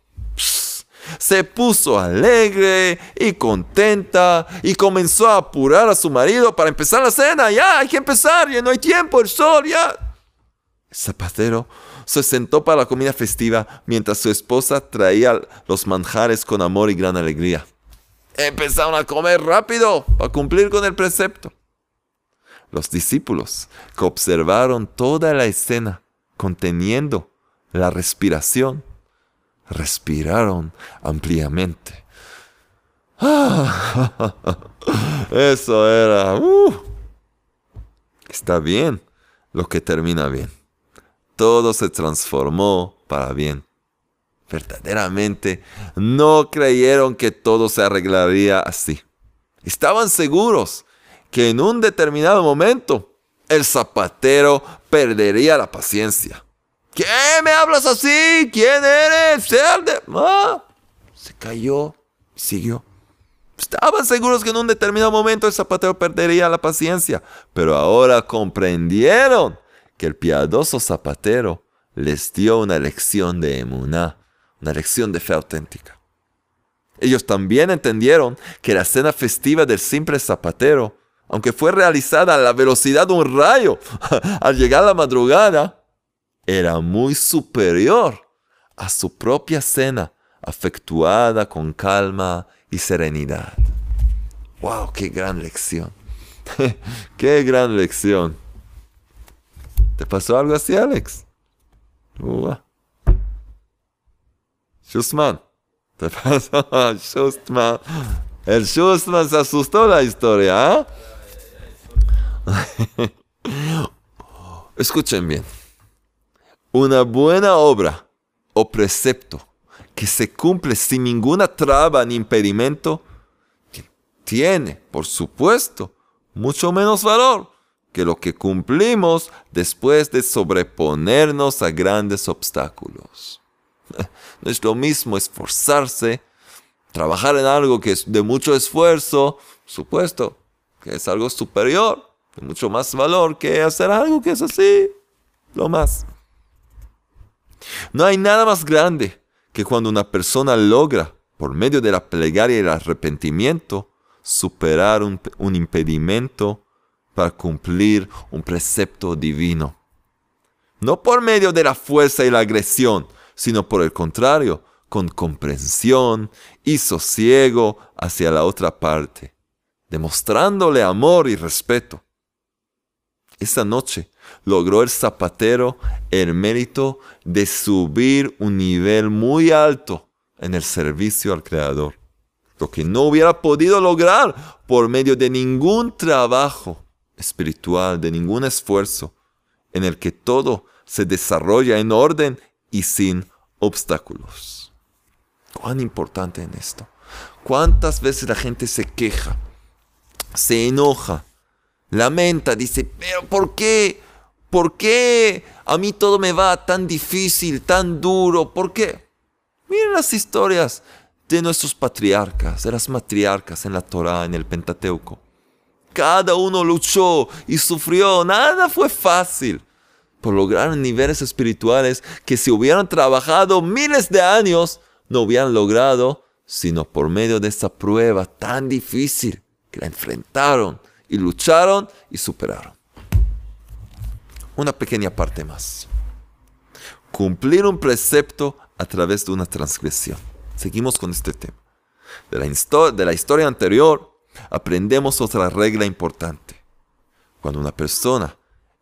Se 1.19 1.43
puso 1.43 1.99
alegre 1.99 2.99
y 3.15 3.33
contenta 3.33 4.47
y 4.63 4.75
comenzó 4.75 5.27
a 5.27 5.37
apurar 5.37 5.89
a 5.89 5.95
su 5.95 6.09
marido 6.09 6.55
para 6.55 6.69
empezar 6.69 7.03
la 7.03 7.11
cena. 7.11 7.51
Ya, 7.51 7.79
hay 7.79 7.87
que 7.87 7.97
empezar, 7.97 8.49
ya 8.49 8.61
no 8.61 8.69
hay 8.69 8.77
tiempo, 8.77 9.19
el 9.21 9.27
sol, 9.27 9.65
ya. 9.65 9.89
El 10.89 10.95
zapatero 10.95 11.67
se 12.05 12.23
sentó 12.23 12.63
para 12.63 12.77
la 12.77 12.85
comida 12.85 13.11
festiva 13.11 13.83
mientras 13.85 14.17
su 14.17 14.29
esposa 14.31 14.79
traía 14.79 15.41
los 15.67 15.85
manjares 15.85 16.45
con 16.45 16.61
amor 16.61 16.89
y 16.89 16.95
gran 16.95 17.17
alegría. 17.17 17.65
Empezaron 18.35 18.95
a 18.95 19.03
comer 19.03 19.41
rápido 19.41 20.05
para 20.17 20.31
cumplir 20.31 20.69
con 20.69 20.85
el 20.85 20.95
precepto. 20.95 21.51
Los 22.71 22.89
discípulos 22.89 23.67
que 23.97 24.05
observaron 24.05 24.87
toda 24.87 25.33
la 25.33 25.45
escena 25.45 26.01
conteniendo 26.37 27.31
la 27.71 27.89
respiración, 27.89 28.83
respiraron 29.69 30.71
ampliamente. 31.01 32.05
eso 35.31 35.89
era... 35.89 36.35
Uh, 36.35 36.73
está 38.29 38.59
bien 38.59 39.01
lo 39.53 39.67
que 39.67 39.81
termina 39.81 40.27
bien. 40.27 40.51
Todo 41.35 41.73
se 41.73 41.89
transformó 41.89 42.95
para 43.07 43.33
bien. 43.33 43.63
verdaderamente 44.49 45.61
no 45.95 46.49
creyeron 46.49 47.15
que 47.15 47.31
todo 47.31 47.69
se 47.69 47.81
arreglaría 47.81 48.59
así. 48.59 49.01
Estaban 49.63 50.09
seguros 50.09 50.85
que 51.31 51.49
en 51.49 51.59
un 51.59 51.81
determinado 51.81 52.43
momento 52.43 53.13
el 53.49 53.65
zapatero 53.65 54.63
perdería 54.89 55.57
la 55.57 55.69
paciencia. 55.69 56.45
¿Qué 56.97 57.05
me 57.43 57.51
hablas 57.51 57.85
así? 57.85 58.49
¿Quién 58.51 58.83
eres? 58.83 59.47
Ah, 60.15 60.63
se 61.13 61.31
cayó 61.35 61.93
y 62.35 62.39
siguió. 62.39 62.83
Estaban 63.55 64.03
seguros 64.03 64.43
que 64.43 64.49
en 64.49 64.57
un 64.57 64.65
determinado 64.65 65.11
momento 65.11 65.45
el 65.45 65.53
zapatero 65.53 65.99
perdería 65.99 66.49
la 66.49 66.57
paciencia, 66.57 67.21
pero 67.53 67.75
ahora 67.75 68.23
comprendieron 68.23 69.59
que 69.95 70.07
el 70.07 70.15
piadoso 70.15 70.79
zapatero 70.79 71.63
les 71.93 72.33
dio 72.33 72.57
una 72.57 72.79
lección 72.79 73.41
de 73.41 73.59
emuná, 73.59 74.17
una 74.59 74.73
lección 74.73 75.11
de 75.11 75.19
fe 75.19 75.35
auténtica. 75.35 76.01
Ellos 76.99 77.27
también 77.27 77.69
entendieron 77.69 78.39
que 78.63 78.73
la 78.73 78.83
cena 78.83 79.13
festiva 79.13 79.67
del 79.67 79.77
simple 79.77 80.17
zapatero, 80.17 80.97
aunque 81.29 81.53
fue 81.53 81.71
realizada 81.71 82.33
a 82.33 82.39
la 82.39 82.53
velocidad 82.53 83.05
de 83.05 83.13
un 83.13 83.37
rayo 83.37 83.77
al 84.41 84.57
llegar 84.57 84.83
la 84.83 84.95
madrugada, 84.95 85.76
era 86.47 86.79
muy 86.79 87.13
superior 87.13 88.19
a 88.77 88.87
su 88.87 89.15
propia 89.15 89.61
cena, 89.61 90.13
afectuada 90.41 91.47
con 91.47 91.73
calma 91.73 92.47
y 92.71 92.77
serenidad. 92.77 93.53
¡Wow! 94.61 94.91
¡Qué 94.93 95.09
gran 95.09 95.43
lección! 95.43 95.91
¡Qué 97.17 97.43
gran 97.43 97.75
lección! 97.75 98.37
¿Te 99.97 100.05
pasó 100.05 100.37
algo 100.37 100.55
así, 100.55 100.75
Alex? 100.75 101.25
Schustman. 104.87 105.41
¿Te 105.97 106.09
pasó? 106.23 106.65
Schustman. 106.97 107.79
El 108.45 108.65
Schustman 108.65 109.27
se 109.27 109.37
asustó 109.37 109.85
la 109.85 110.01
historia, 110.01 110.71
¿ah? 110.71 110.87
Escuchen 114.77 115.27
bien. 115.27 115.43
Una 116.71 117.01
buena 117.03 117.55
obra 117.55 118.07
o 118.53 118.69
precepto 118.69 119.47
que 119.95 120.05
se 120.05 120.31
cumple 120.31 120.75
sin 120.75 121.03
ninguna 121.03 121.47
traba 121.47 122.05
ni 122.05 122.15
impedimento, 122.15 123.01
tiene, 124.23 124.75
por 124.91 125.05
supuesto, 125.05 125.91
mucho 126.33 126.71
menos 126.71 127.03
valor 127.03 127.49
que 127.91 128.05
lo 128.05 128.15
que 128.15 128.35
cumplimos 128.35 129.31
después 129.51 130.11
de 130.11 130.21
sobreponernos 130.21 131.61
a 131.61 131.71
grandes 131.71 132.27
obstáculos. 132.29 133.41
No 134.41 134.51
es 134.51 134.63
lo 134.63 134.75
mismo 134.75 135.17
esforzarse, 135.17 136.21
trabajar 136.91 137.35
en 137.37 137.45
algo 137.45 137.79
que 137.79 137.93
es 137.93 138.03
de 138.05 138.21
mucho 138.21 138.53
esfuerzo, 138.53 139.39
supuesto, 139.65 140.37
que 140.79 140.95
es 140.95 141.07
algo 141.07 141.27
superior, 141.31 142.07
de 142.35 142.45
mucho 142.45 142.69
más 142.69 142.93
valor 142.93 143.39
que 143.39 143.63
hacer 143.63 143.89
algo 143.89 144.21
que 144.21 144.31
es 144.31 144.41
así, 144.43 144.91
lo 145.55 145.69
más. 145.69 146.05
No 147.93 148.05
hay 148.05 148.17
nada 148.17 148.45
más 148.45 148.65
grande 148.65 149.21
que 149.53 149.65
cuando 149.65 149.89
una 149.89 150.11
persona 150.11 150.55
logra, 150.55 151.15
por 151.37 151.53
medio 151.53 151.81
de 151.81 151.91
la 151.91 152.09
plegaria 152.09 152.57
y 152.57 152.59
el 152.59 152.69
arrepentimiento, 152.69 153.91
superar 154.21 155.03
un, 155.03 155.55
impedimento 155.55 156.65
para 157.15 157.31
cumplir 157.31 158.09
un 158.29 158.43
precepto 158.43 159.15
divino. 159.15 159.77
No 160.79 161.01
por 161.01 161.21
medio 161.21 161.53
de 161.53 161.63
la 161.63 161.73
fuerza 161.73 162.25
y 162.25 162.29
la 162.29 162.39
agresión, 162.39 163.07
sino 163.35 163.67
por 163.67 163.81
el 163.81 163.93
contrario, 163.93 164.63
con 164.89 165.07
comprensión 165.07 166.29
y 166.63 166.77
sosiego 166.77 167.77
hacia 167.95 168.31
la 168.31 168.43
otra 168.43 168.79
parte, 168.79 169.35
demostrándole 169.89 170.83
amor 170.83 171.29
y 171.29 171.35
respeto. 171.35 172.03
Esa 173.39 173.63
noche 173.63 174.11
logró 174.47 174.81
el 174.81 174.89
zapatero 174.89 175.77
el 176.09 176.33
mérito 176.33 176.99
de 177.25 177.45
subir 177.45 178.33
un 178.39 178.55
nivel 178.55 179.09
muy 179.09 179.51
alto 179.51 180.07
en 180.39 180.55
el 180.55 180.63
servicio 180.63 181.33
al 181.33 181.43
Creador, 181.43 181.95
lo 182.57 182.71
que 182.71 182.85
no 182.85 183.01
hubiera 183.01 183.41
podido 183.41 183.81
lograr 183.81 184.63
por 184.65 184.87
medio 184.87 185.17
de 185.17 185.29
ningún 185.29 185.97
trabajo 185.97 186.81
espiritual, 187.17 187.99
de 187.99 188.09
ningún 188.09 188.45
esfuerzo, 188.45 189.13
en 189.73 189.83
el 189.83 189.97
que 189.97 190.13
todo 190.13 190.63
se 190.85 191.03
desarrolla 191.03 191.77
en 191.77 191.91
orden 191.91 192.39
y 192.71 192.83
sin 192.83 193.29
obstáculos. 193.59 194.71
Cuán 195.51 195.81
importante 195.81 196.41
en 196.41 196.53
esto. 196.53 196.87
¿Cuántas 197.43 197.99
veces 197.99 198.29
la 198.29 198.35
gente 198.35 198.65
se 198.65 198.85
queja, 198.85 199.35
se 200.33 200.69
enoja, 200.69 201.25
lamenta, 201.89 202.55
dice, 202.55 202.85
pero 202.85 203.25
¿por 203.25 203.53
qué? 203.53 204.06
¿Por 204.49 204.77
qué 204.77 205.43
a 205.65 205.77
mí 205.77 205.91
todo 205.91 206.19
me 206.19 206.31
va 206.31 206.65
tan 206.65 206.87
difícil, 206.87 207.61
tan 207.61 207.99
duro? 207.99 208.53
¿Por 208.53 208.71
qué? 208.71 209.07
Miren 209.67 209.93
las 209.93 210.13
historias 210.13 210.83
de 211.27 211.41
nuestros 211.41 211.75
patriarcas, 211.75 212.63
de 212.63 212.71
las 212.71 212.87
matriarcas 212.87 213.65
en 213.65 213.73
la 213.73 213.81
Torah, 213.81 214.23
en 214.23 214.33
el 214.33 214.45
Pentateuco. 214.45 215.19
Cada 215.91 216.35
uno 216.35 216.63
luchó 216.63 217.27
y 217.47 217.57
sufrió, 217.57 218.23
nada 218.23 218.69
fue 218.69 218.87
fácil 218.87 219.61
por 220.21 220.33
lograr 220.33 220.75
niveles 220.77 221.21
espirituales 221.21 222.03
que 222.23 222.37
si 222.37 222.49
hubieran 222.49 222.87
trabajado 222.87 223.61
miles 223.61 224.09
de 224.09 224.21
años 224.21 224.79
no 225.09 225.21
hubieran 225.21 225.53
logrado, 225.53 226.23
sino 226.45 226.85
por 226.85 227.09
medio 227.09 227.39
de 227.39 227.49
esa 227.49 227.69
prueba 227.69 228.25
tan 228.25 228.69
difícil 228.69 229.41
que 229.69 229.81
la 229.81 229.87
enfrentaron 229.87 230.79
y 231.09 231.17
lucharon 231.17 231.89
y 232.09 232.17
superaron. 232.17 232.76
Una 234.57 234.73
pequeña 234.73 235.15
parte 235.15 235.45
más. 235.45 235.87
Cumplir 237.11 237.65
un 237.65 237.79
precepto 237.79 238.57
a 238.77 238.85
través 238.85 239.23
de 239.25 239.31
una 239.31 239.45
transgresión. 239.45 240.17
Seguimos 240.55 240.97
con 240.97 241.11
este 241.11 241.31
tema. 241.31 241.57
De 242.31 242.39
la, 242.39 242.91
de 242.91 243.05
la 243.05 243.13
historia 243.13 243.47
anterior 243.47 244.19
aprendemos 244.49 245.21
otra 245.21 245.49
regla 245.49 245.85
importante. 245.85 246.59
Cuando 247.39 247.59
una 247.59 247.71
persona 247.71 248.35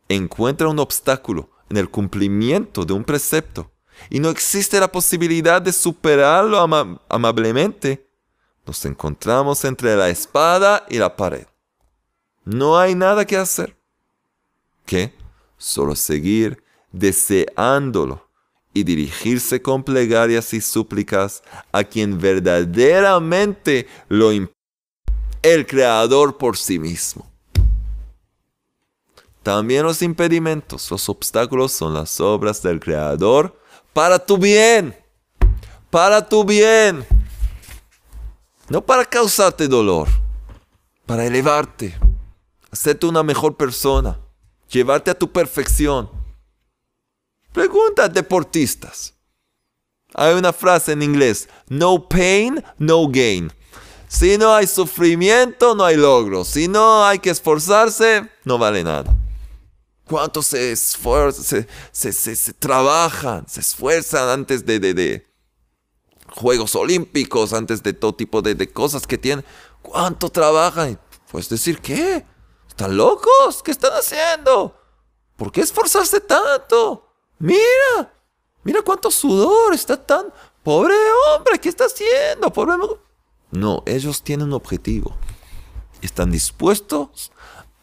encuentra 0.08 0.70
un 0.70 0.80
obstáculo 0.80 1.50
en 1.70 1.76
el 1.76 1.90
cumplimiento 1.90 2.86
de 2.86 2.94
un 2.94 3.04
precepto 3.04 3.72
y 4.10 4.20
no 4.20 4.30
existe 4.30 4.80
la 4.80 4.92
posibilidad 4.92 5.62
de 5.62 5.74
superarlo 5.74 6.58
amablemente, 7.10 8.10
nos 8.66 8.86
encontramos 8.86 9.66
entre 9.66 9.98
la 9.98 10.08
espada 10.08 10.86
y 10.90 11.00
la 11.00 11.18
pared. 11.18 11.48
No 12.46 12.78
hay 12.78 12.96
nada 12.96 13.26
que 13.26 13.36
hacer. 13.36 13.78
¿Qué? 14.86 15.14
Solo 15.66 15.96
seguir 15.96 16.64
deseándolo 16.92 18.30
y 18.72 18.84
dirigirse 18.84 19.64
con 19.64 19.84
plegarias 19.84 20.54
y 20.54 20.62
súplicas 20.62 21.42
a 21.72 21.84
quien 21.84 22.20
verdaderamente 22.20 23.88
lo 24.08 24.32
impide, 24.32 24.54
el 25.42 25.66
Creador 25.66 26.38
por 26.38 26.56
sí 26.56 26.78
mismo. 26.78 27.28
También 29.42 29.82
los 29.82 30.04
impedimentos, 30.04 30.92
los 30.92 31.10
obstáculos 31.10 31.72
son 31.72 31.96
las 31.96 32.22
obras 32.22 32.62
del 32.62 32.80
Creador 32.80 33.60
para 33.92 34.20
tu 34.20 34.38
bien, 34.38 34.96
para 35.90 36.30
tu 36.30 36.46
bien, 36.46 37.04
no 38.70 38.86
para 38.86 39.04
causarte 39.04 39.68
dolor, 39.68 40.10
para 41.08 41.26
elevarte, 41.26 41.98
hacerte 42.70 43.08
una 43.08 43.24
mejor 43.24 43.58
persona, 43.58 44.20
llevarte 44.70 45.12
a 45.12 45.18
tu 45.18 45.32
perfección. 45.32 46.10
Pregunta 47.52 48.06
a 48.06 48.10
deportistas. 48.10 49.14
Hay 50.14 50.34
una 50.34 50.54
frase 50.54 50.94
en 50.94 51.02
inglés, 51.02 51.50
no 51.68 52.08
pain, 52.08 52.64
no 52.78 53.08
gain. 53.08 53.52
Si 54.08 54.38
no 54.38 54.54
hay 54.54 54.68
sufrimiento, 54.68 55.76
no 55.76 55.84
hay 55.84 55.98
logro. 55.98 56.46
Si 56.46 56.68
no 56.68 57.04
hay 57.04 57.20
que 57.20 57.32
esforzarse, 57.32 58.30
no 58.46 58.58
vale 58.58 58.84
nada 58.84 59.16
cuánto 60.08 60.42
se 60.42 60.72
esfuerzan, 60.72 61.68
se, 61.92 62.14
se, 62.14 62.54
trabajan, 62.54 63.46
se 63.48 63.60
esfuerzan 63.60 64.30
antes 64.30 64.66
de, 64.66 64.80
de, 64.80 65.26
Juegos 66.28 66.76
Olímpicos, 66.76 67.54
antes 67.54 67.82
de 67.82 67.94
todo 67.94 68.14
tipo 68.14 68.42
de, 68.42 68.72
cosas 68.72 69.08
que 69.08 69.18
tienen. 69.18 69.46
¿Cuánto 69.82 70.30
trabajan? 70.30 71.00
Puedes 71.32 71.48
decir, 71.48 71.80
¿qué? 71.80 72.26
¿Están 72.76 72.98
locos? 72.98 73.64
¿Qué 73.64 73.72
están 73.72 73.94
haciendo? 73.94 74.78
¿Por 75.38 75.50
qué 75.50 75.62
esforzarse 75.62 76.20
tanto? 76.20 77.08
Mira, 77.40 78.14
mira 78.66 78.82
cuánto 78.82 79.10
sudor, 79.10 79.74
está 79.74 79.96
tan... 79.96 80.26
Pobre 80.62 80.94
hombre, 81.30 81.58
¿qué 81.58 81.70
está 81.70 81.86
haciendo? 81.86 82.52
Pobre... 82.52 82.74
No, 83.52 83.82
ellos 83.86 84.22
tienen 84.22 84.48
un 84.48 84.54
objetivo. 84.56 85.16
Están 86.02 86.32
dispuestos 86.32 87.32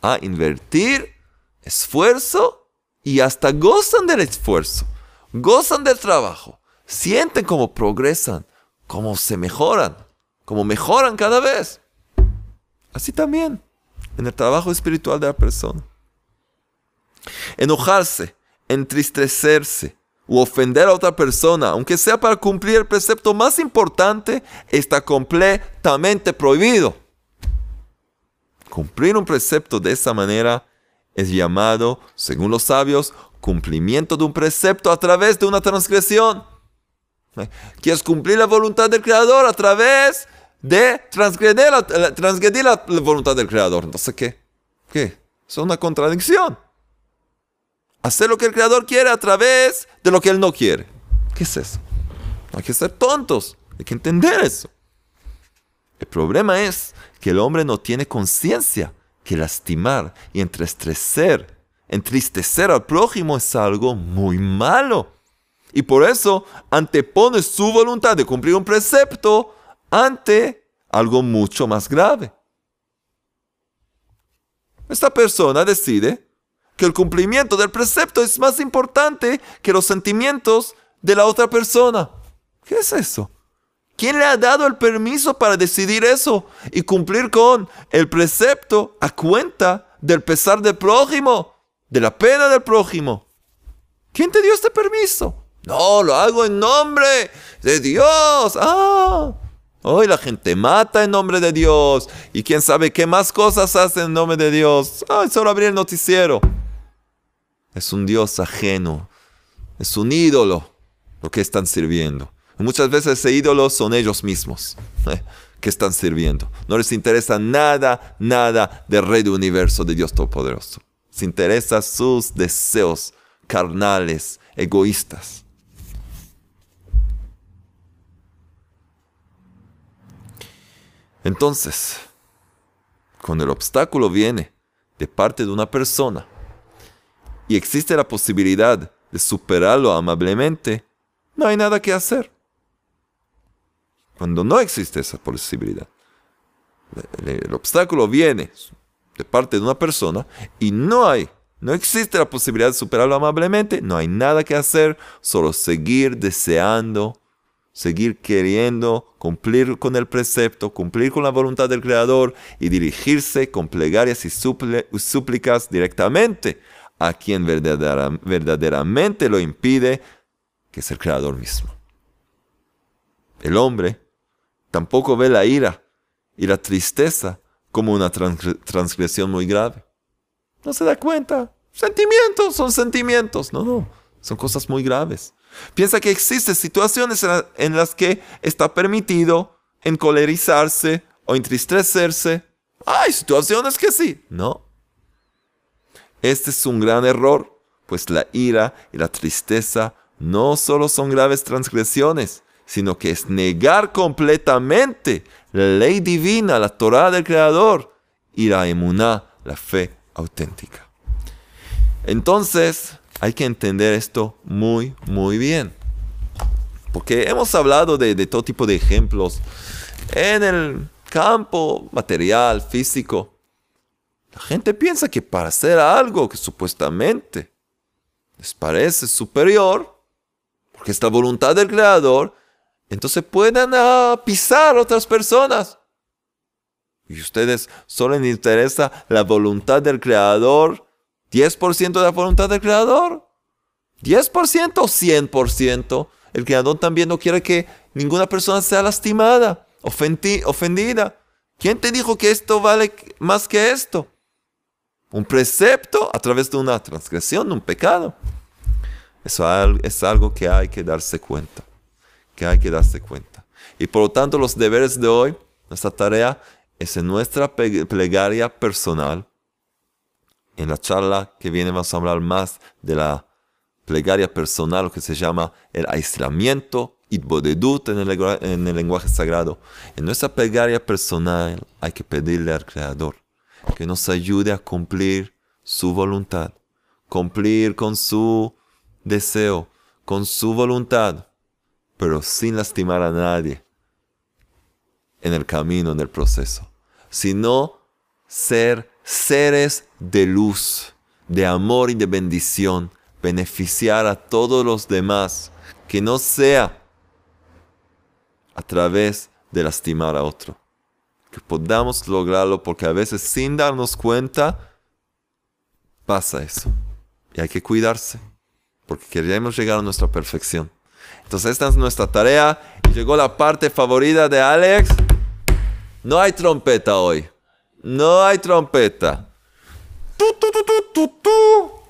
a 0.02 0.18
invertir 0.20 1.14
esfuerzo 1.62 2.68
y 3.02 3.20
hasta 3.20 3.50
gozan 3.52 4.06
del 4.06 4.20
esfuerzo, 4.20 4.84
gozan 5.32 5.84
del 5.84 5.98
trabajo, 5.98 6.60
sienten 6.84 7.46
cómo 7.46 7.72
progresan, 7.72 8.44
cómo 8.86 9.16
se 9.16 9.38
mejoran, 9.38 9.96
cómo 10.44 10.64
mejoran 10.64 11.16
cada 11.16 11.40
vez. 11.40 11.80
Así 12.92 13.10
también 13.10 13.62
en 14.18 14.26
el 14.26 14.34
trabajo 14.34 14.70
espiritual 14.70 15.18
de 15.20 15.26
la 15.26 15.32
persona. 15.32 15.82
Enojarse, 17.56 18.34
entristecerse 18.68 19.96
u 20.26 20.38
ofender 20.38 20.88
a 20.88 20.94
otra 20.94 21.14
persona, 21.14 21.70
aunque 21.70 21.96
sea 21.96 22.18
para 22.18 22.36
cumplir 22.36 22.76
el 22.76 22.86
precepto 22.86 23.34
más 23.34 23.58
importante, 23.58 24.42
está 24.68 25.00
completamente 25.00 26.32
prohibido. 26.32 26.96
Cumplir 28.70 29.16
un 29.16 29.24
precepto 29.24 29.78
de 29.78 29.92
esa 29.92 30.14
manera 30.14 30.64
es 31.14 31.30
llamado, 31.30 32.00
según 32.14 32.50
los 32.50 32.62
sabios, 32.62 33.12
cumplimiento 33.40 34.16
de 34.16 34.24
un 34.24 34.32
precepto 34.32 34.90
a 34.90 34.96
través 34.98 35.38
de 35.38 35.46
una 35.46 35.60
transgresión. 35.60 36.44
Quieres 37.80 38.02
cumplir 38.02 38.38
la 38.38 38.46
voluntad 38.46 38.88
del 38.88 39.02
Creador 39.02 39.46
a 39.46 39.52
través 39.52 40.28
de 40.62 41.00
transgredir 41.10 42.64
la, 42.64 42.84
voluntad 43.00 43.36
del 43.36 43.48
Creador. 43.48 43.84
Entonces, 43.84 44.14
¿qué? 44.14 44.38
¿Qué? 44.90 45.18
Es 45.46 45.58
una 45.58 45.76
contradicción. 45.76 46.56
Hacer 48.00 48.30
lo 48.30 48.38
que 48.38 48.46
el 48.46 48.52
Creador 48.52 48.86
quiere 48.86 49.10
a 49.10 49.16
través 49.16 49.88
de 50.02 50.10
lo 50.10 50.20
que 50.20 50.30
Él 50.30 50.40
no 50.40 50.52
quiere. 50.52 50.86
¿Qué 51.34 51.44
es 51.44 51.56
eso? 51.56 51.78
No 52.52 52.58
hay 52.58 52.64
que 52.64 52.74
ser 52.74 52.90
tontos. 52.90 53.56
Hay 53.78 53.84
que 53.84 53.94
entender 53.94 54.40
eso. 54.40 54.70
El 55.98 56.06
problema 56.06 56.60
es 56.60 56.94
que 57.20 57.30
el 57.30 57.38
hombre 57.38 57.64
no 57.64 57.78
tiene 57.78 58.06
conciencia 58.06 58.92
que 59.22 59.36
lastimar 59.36 60.14
y 60.32 60.40
entristecer, 60.40 61.56
entristecer 61.88 62.70
al 62.70 62.84
prójimo 62.84 63.36
es 63.36 63.54
algo 63.54 63.94
muy 63.94 64.38
malo. 64.38 65.12
Y 65.72 65.82
por 65.82 66.02
eso 66.02 66.44
antepone 66.70 67.40
su 67.42 67.72
voluntad 67.72 68.16
de 68.16 68.24
cumplir 68.24 68.54
un 68.54 68.64
precepto 68.64 69.54
ante 69.92 70.66
algo 70.88 71.22
mucho 71.22 71.66
más 71.66 71.88
grave. 71.88 72.32
Esta 74.88 75.10
persona 75.10 75.64
decide 75.64 76.26
que 76.76 76.86
el 76.86 76.94
cumplimiento 76.94 77.56
del 77.56 77.70
precepto 77.70 78.22
es 78.22 78.38
más 78.38 78.58
importante 78.58 79.40
que 79.60 79.72
los 79.72 79.86
sentimientos 79.86 80.74
de 81.02 81.14
la 81.14 81.26
otra 81.26 81.48
persona. 81.48 82.10
¿Qué 82.64 82.76
es 82.76 82.92
eso? 82.92 83.30
¿Quién 83.96 84.18
le 84.18 84.24
ha 84.24 84.36
dado 84.36 84.66
el 84.66 84.76
permiso 84.76 85.38
para 85.38 85.56
decidir 85.56 86.04
eso 86.04 86.46
y 86.72 86.82
cumplir 86.82 87.30
con 87.30 87.68
el 87.90 88.08
precepto 88.08 88.96
a 89.00 89.10
cuenta 89.10 89.94
del 90.00 90.22
pesar 90.22 90.62
del 90.62 90.76
prójimo, 90.76 91.54
de 91.90 92.00
la 92.00 92.16
pena 92.16 92.48
del 92.48 92.62
prójimo? 92.62 93.26
¿Quién 94.12 94.30
te 94.30 94.40
dio 94.40 94.54
este 94.54 94.70
permiso? 94.70 95.46
No, 95.64 96.02
lo 96.02 96.14
hago 96.14 96.46
en 96.46 96.58
nombre 96.58 97.30
de 97.60 97.78
Dios. 97.78 98.56
Ah, 98.60 99.34
hoy 99.82 100.06
la 100.06 100.18
gente 100.18 100.56
mata 100.56 101.04
en 101.04 101.10
nombre 101.10 101.40
de 101.40 101.52
Dios. 101.52 102.08
Y 102.32 102.42
quién 102.42 102.62
sabe 102.62 102.92
qué 102.92 103.06
más 103.06 103.32
cosas 103.32 103.74
hace 103.76 104.02
en 104.02 104.12
nombre 104.12 104.36
de 104.36 104.50
Dios. 104.50 105.04
Ay, 105.08 105.28
solo 105.28 105.50
abrir 105.50 105.68
el 105.68 105.74
noticiero. 105.74 106.40
Es 107.74 107.92
un 107.92 108.06
Dios 108.06 108.38
ajeno. 108.40 109.08
Es 109.78 109.96
un 109.96 110.12
ídolo 110.12 110.70
lo 111.22 111.30
que 111.30 111.40
están 111.40 111.66
sirviendo. 111.66 112.32
muchas 112.58 112.90
veces 112.90 113.18
ese 113.18 113.32
ídolo 113.32 113.70
son 113.70 113.94
ellos 113.94 114.22
mismos 114.22 114.76
eh, 115.06 115.22
que 115.60 115.68
están 115.68 115.92
sirviendo. 115.92 116.50
No 116.68 116.78
les 116.78 116.92
interesa 116.92 117.38
nada, 117.38 118.16
nada 118.18 118.84
del 118.88 119.06
Rey 119.06 119.22
del 119.22 119.32
Universo, 119.32 119.84
de 119.84 119.94
Dios 119.94 120.12
Todopoderoso. 120.12 120.80
Les 121.10 121.22
interesa 121.22 121.82
sus 121.82 122.34
deseos 122.34 123.14
carnales, 123.46 124.40
egoístas. 124.56 125.44
Entonces, 131.24 132.00
cuando 133.20 133.44
el 133.44 133.50
obstáculo 133.50 134.10
viene 134.10 134.52
de 134.98 135.06
parte 135.06 135.44
de 135.44 135.52
una 135.52 135.70
persona 135.70 136.26
y 137.48 137.56
existe 137.56 137.96
la 137.96 138.06
posibilidad 138.06 138.92
de 139.10 139.18
superarlo 139.18 139.92
amablemente, 139.92 140.84
no 141.36 141.46
hay 141.46 141.56
nada 141.56 141.80
que 141.80 141.92
hacer. 141.92 142.30
Cuando 144.18 144.44
no 144.44 144.60
existe 144.60 145.00
esa 145.00 145.18
posibilidad, 145.18 145.88
el, 147.24 147.52
obstáculo 147.54 148.06
viene 148.08 148.50
de 149.16 149.24
parte 149.24 149.56
de 149.56 149.62
una 149.62 149.78
persona 149.78 150.26
y 150.58 150.70
no 150.70 151.08
hay, 151.08 151.28
no 151.60 151.72
existe 151.72 152.18
la 152.18 152.28
posibilidad 152.28 152.68
de 152.68 152.74
superarlo 152.74 153.14
amablemente, 153.14 153.80
no 153.80 153.96
hay 153.96 154.08
nada 154.08 154.44
que 154.44 154.54
hacer, 154.54 154.98
solo 155.20 155.52
seguir 155.52 156.16
deseando 156.16 157.21
seguir 157.72 158.18
queriendo 158.18 159.14
cumplir 159.18 159.78
con 159.78 159.96
el 159.96 160.06
precepto, 160.06 160.70
cumplir 160.70 161.10
con 161.10 161.22
la 161.22 161.30
voluntad 161.30 161.68
del 161.68 161.80
Creador 161.80 162.34
y 162.60 162.68
dirigirse 162.68 163.50
con 163.50 163.68
plegarias 163.68 164.24
y 164.24 164.30
súplicas 164.30 165.70
directamente 165.70 166.60
a 166.98 167.14
quien 167.14 167.46
verdaderamente 167.46 169.28
lo 169.28 169.40
impide, 169.40 170.02
que 170.70 170.80
es 170.80 170.90
el 170.90 170.98
Creador 170.98 171.36
mismo. 171.36 171.74
El 173.40 173.56
hombre 173.56 174.00
tampoco 174.70 175.16
ve 175.16 175.28
la 175.28 175.44
ira 175.44 175.82
y 176.36 176.46
la 176.46 176.58
tristeza 176.58 177.40
como 177.70 177.92
una 177.92 178.10
transgresión 178.10 179.30
muy 179.30 179.46
grave. 179.46 179.84
No 180.64 180.72
se 180.72 180.84
da 180.84 180.94
cuenta. 180.96 181.52
Sentimientos 181.72 182.54
son 182.54 182.70
sentimientos. 182.70 183.52
No, 183.52 183.64
no. 183.64 183.88
Son 184.20 184.36
cosas 184.36 184.68
muy 184.68 184.82
graves. 184.82 185.34
Piensa 185.74 186.00
que 186.00 186.10
existen 186.10 186.54
situaciones 186.54 187.24
en 187.56 187.76
las 187.76 187.94
que 187.94 188.22
está 188.42 188.72
permitido 188.72 189.58
encolerizarse 189.82 191.02
o 191.24 191.34
entristecerse. 191.34 192.44
Hay 192.86 193.12
situaciones 193.12 193.78
que 193.78 193.92
sí. 193.92 194.24
No. 194.28 194.66
Este 196.20 196.50
es 196.50 196.66
un 196.66 196.80
gran 196.80 197.04
error, 197.04 197.60
pues 197.86 198.08
la 198.10 198.26
ira 198.32 198.74
y 198.92 198.98
la 198.98 199.08
tristeza 199.08 199.94
no 200.18 200.56
solo 200.56 200.88
son 200.88 201.10
graves 201.10 201.42
transgresiones, 201.42 202.44
sino 202.64 202.96
que 202.96 203.10
es 203.10 203.28
negar 203.28 203.92
completamente 203.92 205.24
la 205.50 205.64
ley 205.64 206.00
divina, 206.00 206.58
la 206.58 206.68
Torah 206.68 207.10
del 207.10 207.24
Creador 207.24 207.92
y 208.34 208.48
la 208.48 208.68
emuná, 208.68 209.24
la 209.44 209.56
fe 209.56 209.90
auténtica. 210.14 210.88
Entonces, 212.04 212.98
hay 213.22 213.32
que 213.32 213.44
entender 213.44 213.94
esto 213.94 214.36
muy, 214.42 214.96
muy 215.06 215.38
bien. 215.38 215.72
Porque 216.92 217.22
hemos 217.28 217.54
hablado 217.54 217.96
de, 217.96 218.26
todo 218.26 218.42
tipo 218.42 218.66
de 218.66 218.74
ejemplos 218.74 219.40
en 220.12 220.42
el 220.42 220.88
campo 221.08 221.88
material, 221.92 222.60
físico. 222.60 223.32
La 224.32 224.40
gente 224.40 224.74
piensa 224.74 225.08
que 225.08 225.22
para 225.22 225.50
hacer 225.50 225.78
algo 225.78 226.28
que 226.28 226.36
supuestamente 226.36 227.52
les 228.38 228.54
parece 228.54 229.06
superior, 229.06 230.02
porque 230.72 230.90
es 230.90 231.00
la 231.00 231.08
voluntad 231.08 231.54
del 231.54 231.68
Creador, 231.68 232.34
entonces 232.90 233.22
pueden 233.22 233.70
pisar 234.24 234.76
a 234.76 234.80
otras 234.80 235.06
personas. 235.06 235.78
Y 237.06 237.20
ustedes 237.20 237.70
solo 237.86 238.18
les 238.18 238.34
interesa 238.34 238.90
la 239.08 239.22
voluntad 239.22 239.80
del 239.80 240.00
Creador 240.00 240.91
10% 241.32 241.92
de 241.92 242.02
la 242.02 242.10
voluntad 242.10 242.48
del 242.48 242.60
Creador. 242.60 243.26
10% 244.02 244.78
o 244.78 244.86
100%. 244.86 246.08
El 246.34 246.44
Creador 246.44 246.78
también 246.78 247.08
no 247.08 247.18
quiere 247.18 247.42
que 247.42 247.66
ninguna 247.94 248.28
persona 248.28 248.60
sea 248.62 248.82
lastimada, 248.82 249.66
ofendida. 249.82 251.18
¿Quién 251.58 251.78
te 251.78 251.92
dijo 251.92 252.16
que 252.18 252.30
esto 252.30 252.60
vale 252.60 252.92
más 253.18 253.48
que 253.48 253.70
esto? 253.70 254.06
Un 255.10 255.24
precepto 255.24 256.10
a 256.12 256.18
través 256.18 256.50
de 256.50 256.56
una 256.56 256.82
transgresión, 256.82 257.52
un 257.52 257.60
pecado. 257.60 258.14
Eso 259.24 259.46
es 259.82 260.02
algo 260.02 260.32
que 260.34 260.48
hay 260.48 260.68
que 260.68 260.82
darse 260.82 261.18
cuenta. 261.20 261.62
Que 262.34 262.46
hay 262.46 262.58
que 262.58 262.70
darse 262.70 263.00
cuenta. 263.00 263.44
Y 263.78 263.86
por 263.86 264.02
lo 264.02 264.10
tanto 264.10 264.38
los 264.38 264.56
deberes 264.56 265.00
de 265.00 265.08
hoy, 265.08 265.36
nuestra 265.68 265.90
tarea 265.90 266.42
es 266.78 266.96
en 266.96 267.06
nuestra 267.06 267.54
plegaria 267.54 268.48
personal 268.48 269.26
en 270.56 270.68
la 270.68 270.78
charla 270.78 271.32
que 271.38 271.50
viene 271.50 271.70
vamos 271.70 271.92
a 271.92 271.96
hablar 271.96 272.20
más 272.20 272.60
de 272.82 272.94
la 272.94 273.26
plegaria 273.84 274.32
personal, 274.32 274.84
lo 274.84 274.92
que 274.92 275.00
se 275.00 275.14
llama 275.14 275.52
el 275.72 275.86
aislamiento, 275.88 276.98
itbodedut 277.08 277.88
en 277.88 277.98
en 277.98 278.68
el 278.68 278.76
lenguaje 278.76 279.08
sagrado. 279.08 279.58
En 279.96 280.04
nuestra 280.04 280.28
plegaria 280.28 280.84
personal 280.84 281.60
hay 281.80 281.92
que 281.92 282.04
pedirle 282.04 282.52
al 282.52 282.64
Creador 282.64 283.16
que 283.76 283.86
nos 283.86 284.08
ayude 284.08 284.52
a 284.52 284.58
cumplir 284.58 285.34
su 285.62 285.94
voluntad, 285.94 286.52
cumplir 287.08 287.74
con 287.74 287.96
su 287.96 288.54
deseo, 289.04 289.68
con 290.04 290.26
su 290.26 290.54
voluntad, 290.54 291.26
pero 291.96 292.22
sin 292.22 292.56
lastimar 292.56 293.02
a 293.02 293.12
nadie 293.12 293.64
en 295.20 295.32
el 295.32 295.46
camino, 295.46 295.92
en 295.92 296.00
el 296.00 296.08
proceso, 296.08 296.68
sino 297.10 297.78
ser 298.26 298.90
seres 299.04 299.86
de 299.98 300.26
luz, 300.26 300.94
de 301.28 301.46
amor 301.46 301.90
y 301.90 301.94
de 301.94 302.06
bendición, 302.06 302.90
beneficiar 303.22 304.06
a 304.06 304.16
todos 304.16 304.64
los 304.64 304.88
demás, 304.88 305.52
que 305.88 306.00
no 306.00 306.18
sea 306.18 306.82
a 308.54 308.62
través 308.62 309.30
de 309.50 309.62
lastimar 309.62 310.16
a 310.16 310.22
otro. 310.22 310.56
Que 311.30 311.40
podamos 311.40 312.06
lograrlo 312.08 312.62
porque 312.62 312.84
a 312.86 312.92
veces 312.92 313.22
sin 313.22 313.56
darnos 313.56 313.96
cuenta 313.96 314.70
pasa 316.04 316.42
eso. 316.42 316.70
Y 317.32 317.40
hay 317.40 317.48
que 317.48 317.62
cuidarse 317.62 318.20
porque 318.86 319.06
queremos 319.06 319.56
llegar 319.56 319.78
a 319.78 319.82
nuestra 319.82 320.08
perfección. 320.08 320.70
Entonces 321.24 321.52
esta 321.52 321.68
es 321.68 321.76
nuestra 321.76 322.06
tarea. 322.06 322.60
Llegó 322.94 323.16
la 323.16 323.36
parte 323.36 323.70
favorita 323.70 324.28
de 324.28 324.40
Alex. 324.40 324.90
No 326.02 326.18
hay 326.18 326.32
trompeta 326.32 326.96
hoy. 326.96 327.26
No 327.82 328.22
hay 328.24 328.38
trompeta. 328.38 329.26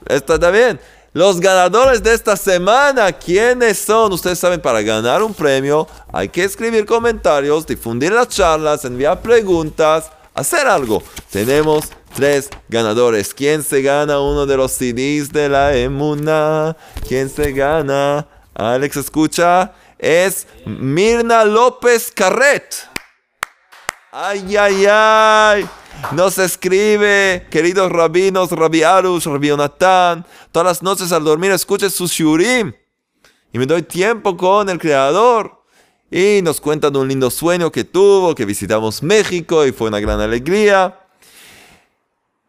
Está 0.07 0.51
bien. 0.51 0.81
Los 1.13 1.41
ganadores 1.41 2.03
de 2.03 2.15
esta 2.15 2.37
semana, 2.37 3.13
¿quiénes 3.13 3.79
son? 3.79 4.13
Ustedes 4.13 4.39
saben, 4.39 4.63
para 4.63 4.81
ganar 4.81 5.23
un 5.23 5.35
premio 5.35 5.87
hay 6.11 6.31
que 6.31 6.43
escribir 6.43 6.87
comentarios, 6.87 7.67
difundir 7.67 8.13
las 8.13 8.29
charlas, 8.29 8.87
enviar 8.87 9.21
preguntas, 9.21 10.11
hacer 10.35 10.67
algo. 10.67 11.03
Tenemos 11.31 11.91
tres 12.15 12.49
ganadores. 12.71 13.35
¿Quién 13.35 13.63
se 13.63 13.83
gana 13.83 14.21
uno 14.21 14.47
de 14.47 14.57
los 14.57 14.73
CDs 14.73 15.31
de 15.31 15.51
la 15.51 15.77
Emuna? 15.77 16.79
¿Quién 17.07 17.29
se 17.29 17.53
gana? 17.53 18.27
Alex, 18.55 18.97
escucha. 18.97 19.73
Es 19.99 20.47
Mirna 20.65 21.45
López 21.45 22.11
Carret. 22.11 22.89
Ay, 24.11 24.57
ay, 24.57 24.87
ay. 24.89 25.69
Nos 26.13 26.37
escribe, 26.39 27.47
queridos 27.51 27.91
rabinos, 27.91 28.51
Rabbi 28.51 28.83
Arush, 28.83 29.25
Rabbi 29.27 29.49
Jonathan. 29.49 30.27
Todas 30.51 30.67
las 30.67 30.83
noches 30.83 31.13
al 31.13 31.25
dormir 31.25 31.53
escuche 31.53 31.89
su 31.89 32.07
shurim. 32.07 32.73
Y 33.53 33.59
me 33.59 33.67
doy 33.67 33.83
tiempo 33.83 34.37
con 34.37 34.69
el 34.69 34.79
Creador. 34.79 35.63
Y 36.11 36.41
nos 36.43 36.61
cuentan 36.61 36.95
un 36.97 37.09
lindo 37.09 37.31
sueño 37.31 37.73
que 37.73 37.85
tuvo, 37.85 38.35
que 38.35 38.45
visitamos 38.45 39.03
México 39.03 39.65
y 39.67 39.73
fue 39.73 39.89
una 39.89 40.01
gran 40.01 40.21
alegría. 40.21 40.99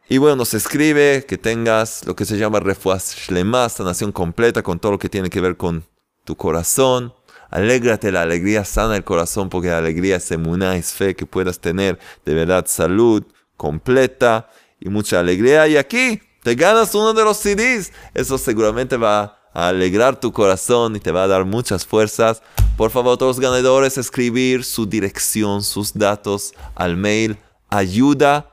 Y 0.10 0.18
bueno, 0.18 0.36
nos 0.36 0.54
escribe 0.54 1.26
que 1.26 1.38
tengas 1.38 2.06
lo 2.06 2.16
que 2.16 2.26
se 2.26 2.38
llama 2.38 2.60
refuaz 2.60 3.16
shlema, 3.16 3.70
sanación 3.70 4.12
completa 4.12 4.62
con 4.62 4.80
todo 4.80 4.92
lo 4.92 5.00
que 5.00 5.08
tiene 5.08 5.30
que 5.30 5.40
ver 5.40 5.56
con 5.56 5.86
tu 6.26 6.36
corazón. 6.36 7.14
Alégrate 7.54 8.12
la 8.12 8.24
alegría 8.24 8.66
sana 8.66 8.94
del 8.94 9.04
corazón, 9.04 9.48
porque 9.48 9.68
la 9.70 9.78
alegría 9.78 10.16
es 10.16 10.32
emuná, 10.32 10.74
fe, 10.82 11.16
que 11.16 11.28
puedas 11.28 11.60
tener 11.60 12.00
de 12.26 12.34
verdad 12.34 12.66
salud 12.68 13.24
completa 13.58 14.50
y 14.80 14.90
mucha 14.90 15.20
alegría. 15.20 15.68
Y 15.68 15.78
aquí 15.78 16.20
te 16.42 16.56
ganas 16.56 16.96
uno 16.96 17.14
de 17.14 17.24
los 17.24 17.38
CDs. 17.38 17.94
Eso 18.16 18.40
seguramente 18.40 18.98
va 18.98 19.38
a 19.54 19.68
alegrar 19.68 20.20
tu 20.20 20.32
corazón 20.32 20.96
y 20.96 21.00
te 21.00 21.12
va 21.12 21.26
a 21.26 21.28
dar 21.28 21.46
muchas 21.46 21.86
fuerzas. 21.86 22.42
Por 22.76 22.90
favor, 22.90 23.20
todos 23.20 23.38
los 23.38 23.40
ganadores, 23.40 24.00
escribir 24.00 24.64
su 24.64 24.88
dirección, 24.88 25.62
sus 25.62 25.94
datos 25.94 26.56
al 26.74 26.98
mail 26.98 27.38
ayuda 27.70 28.50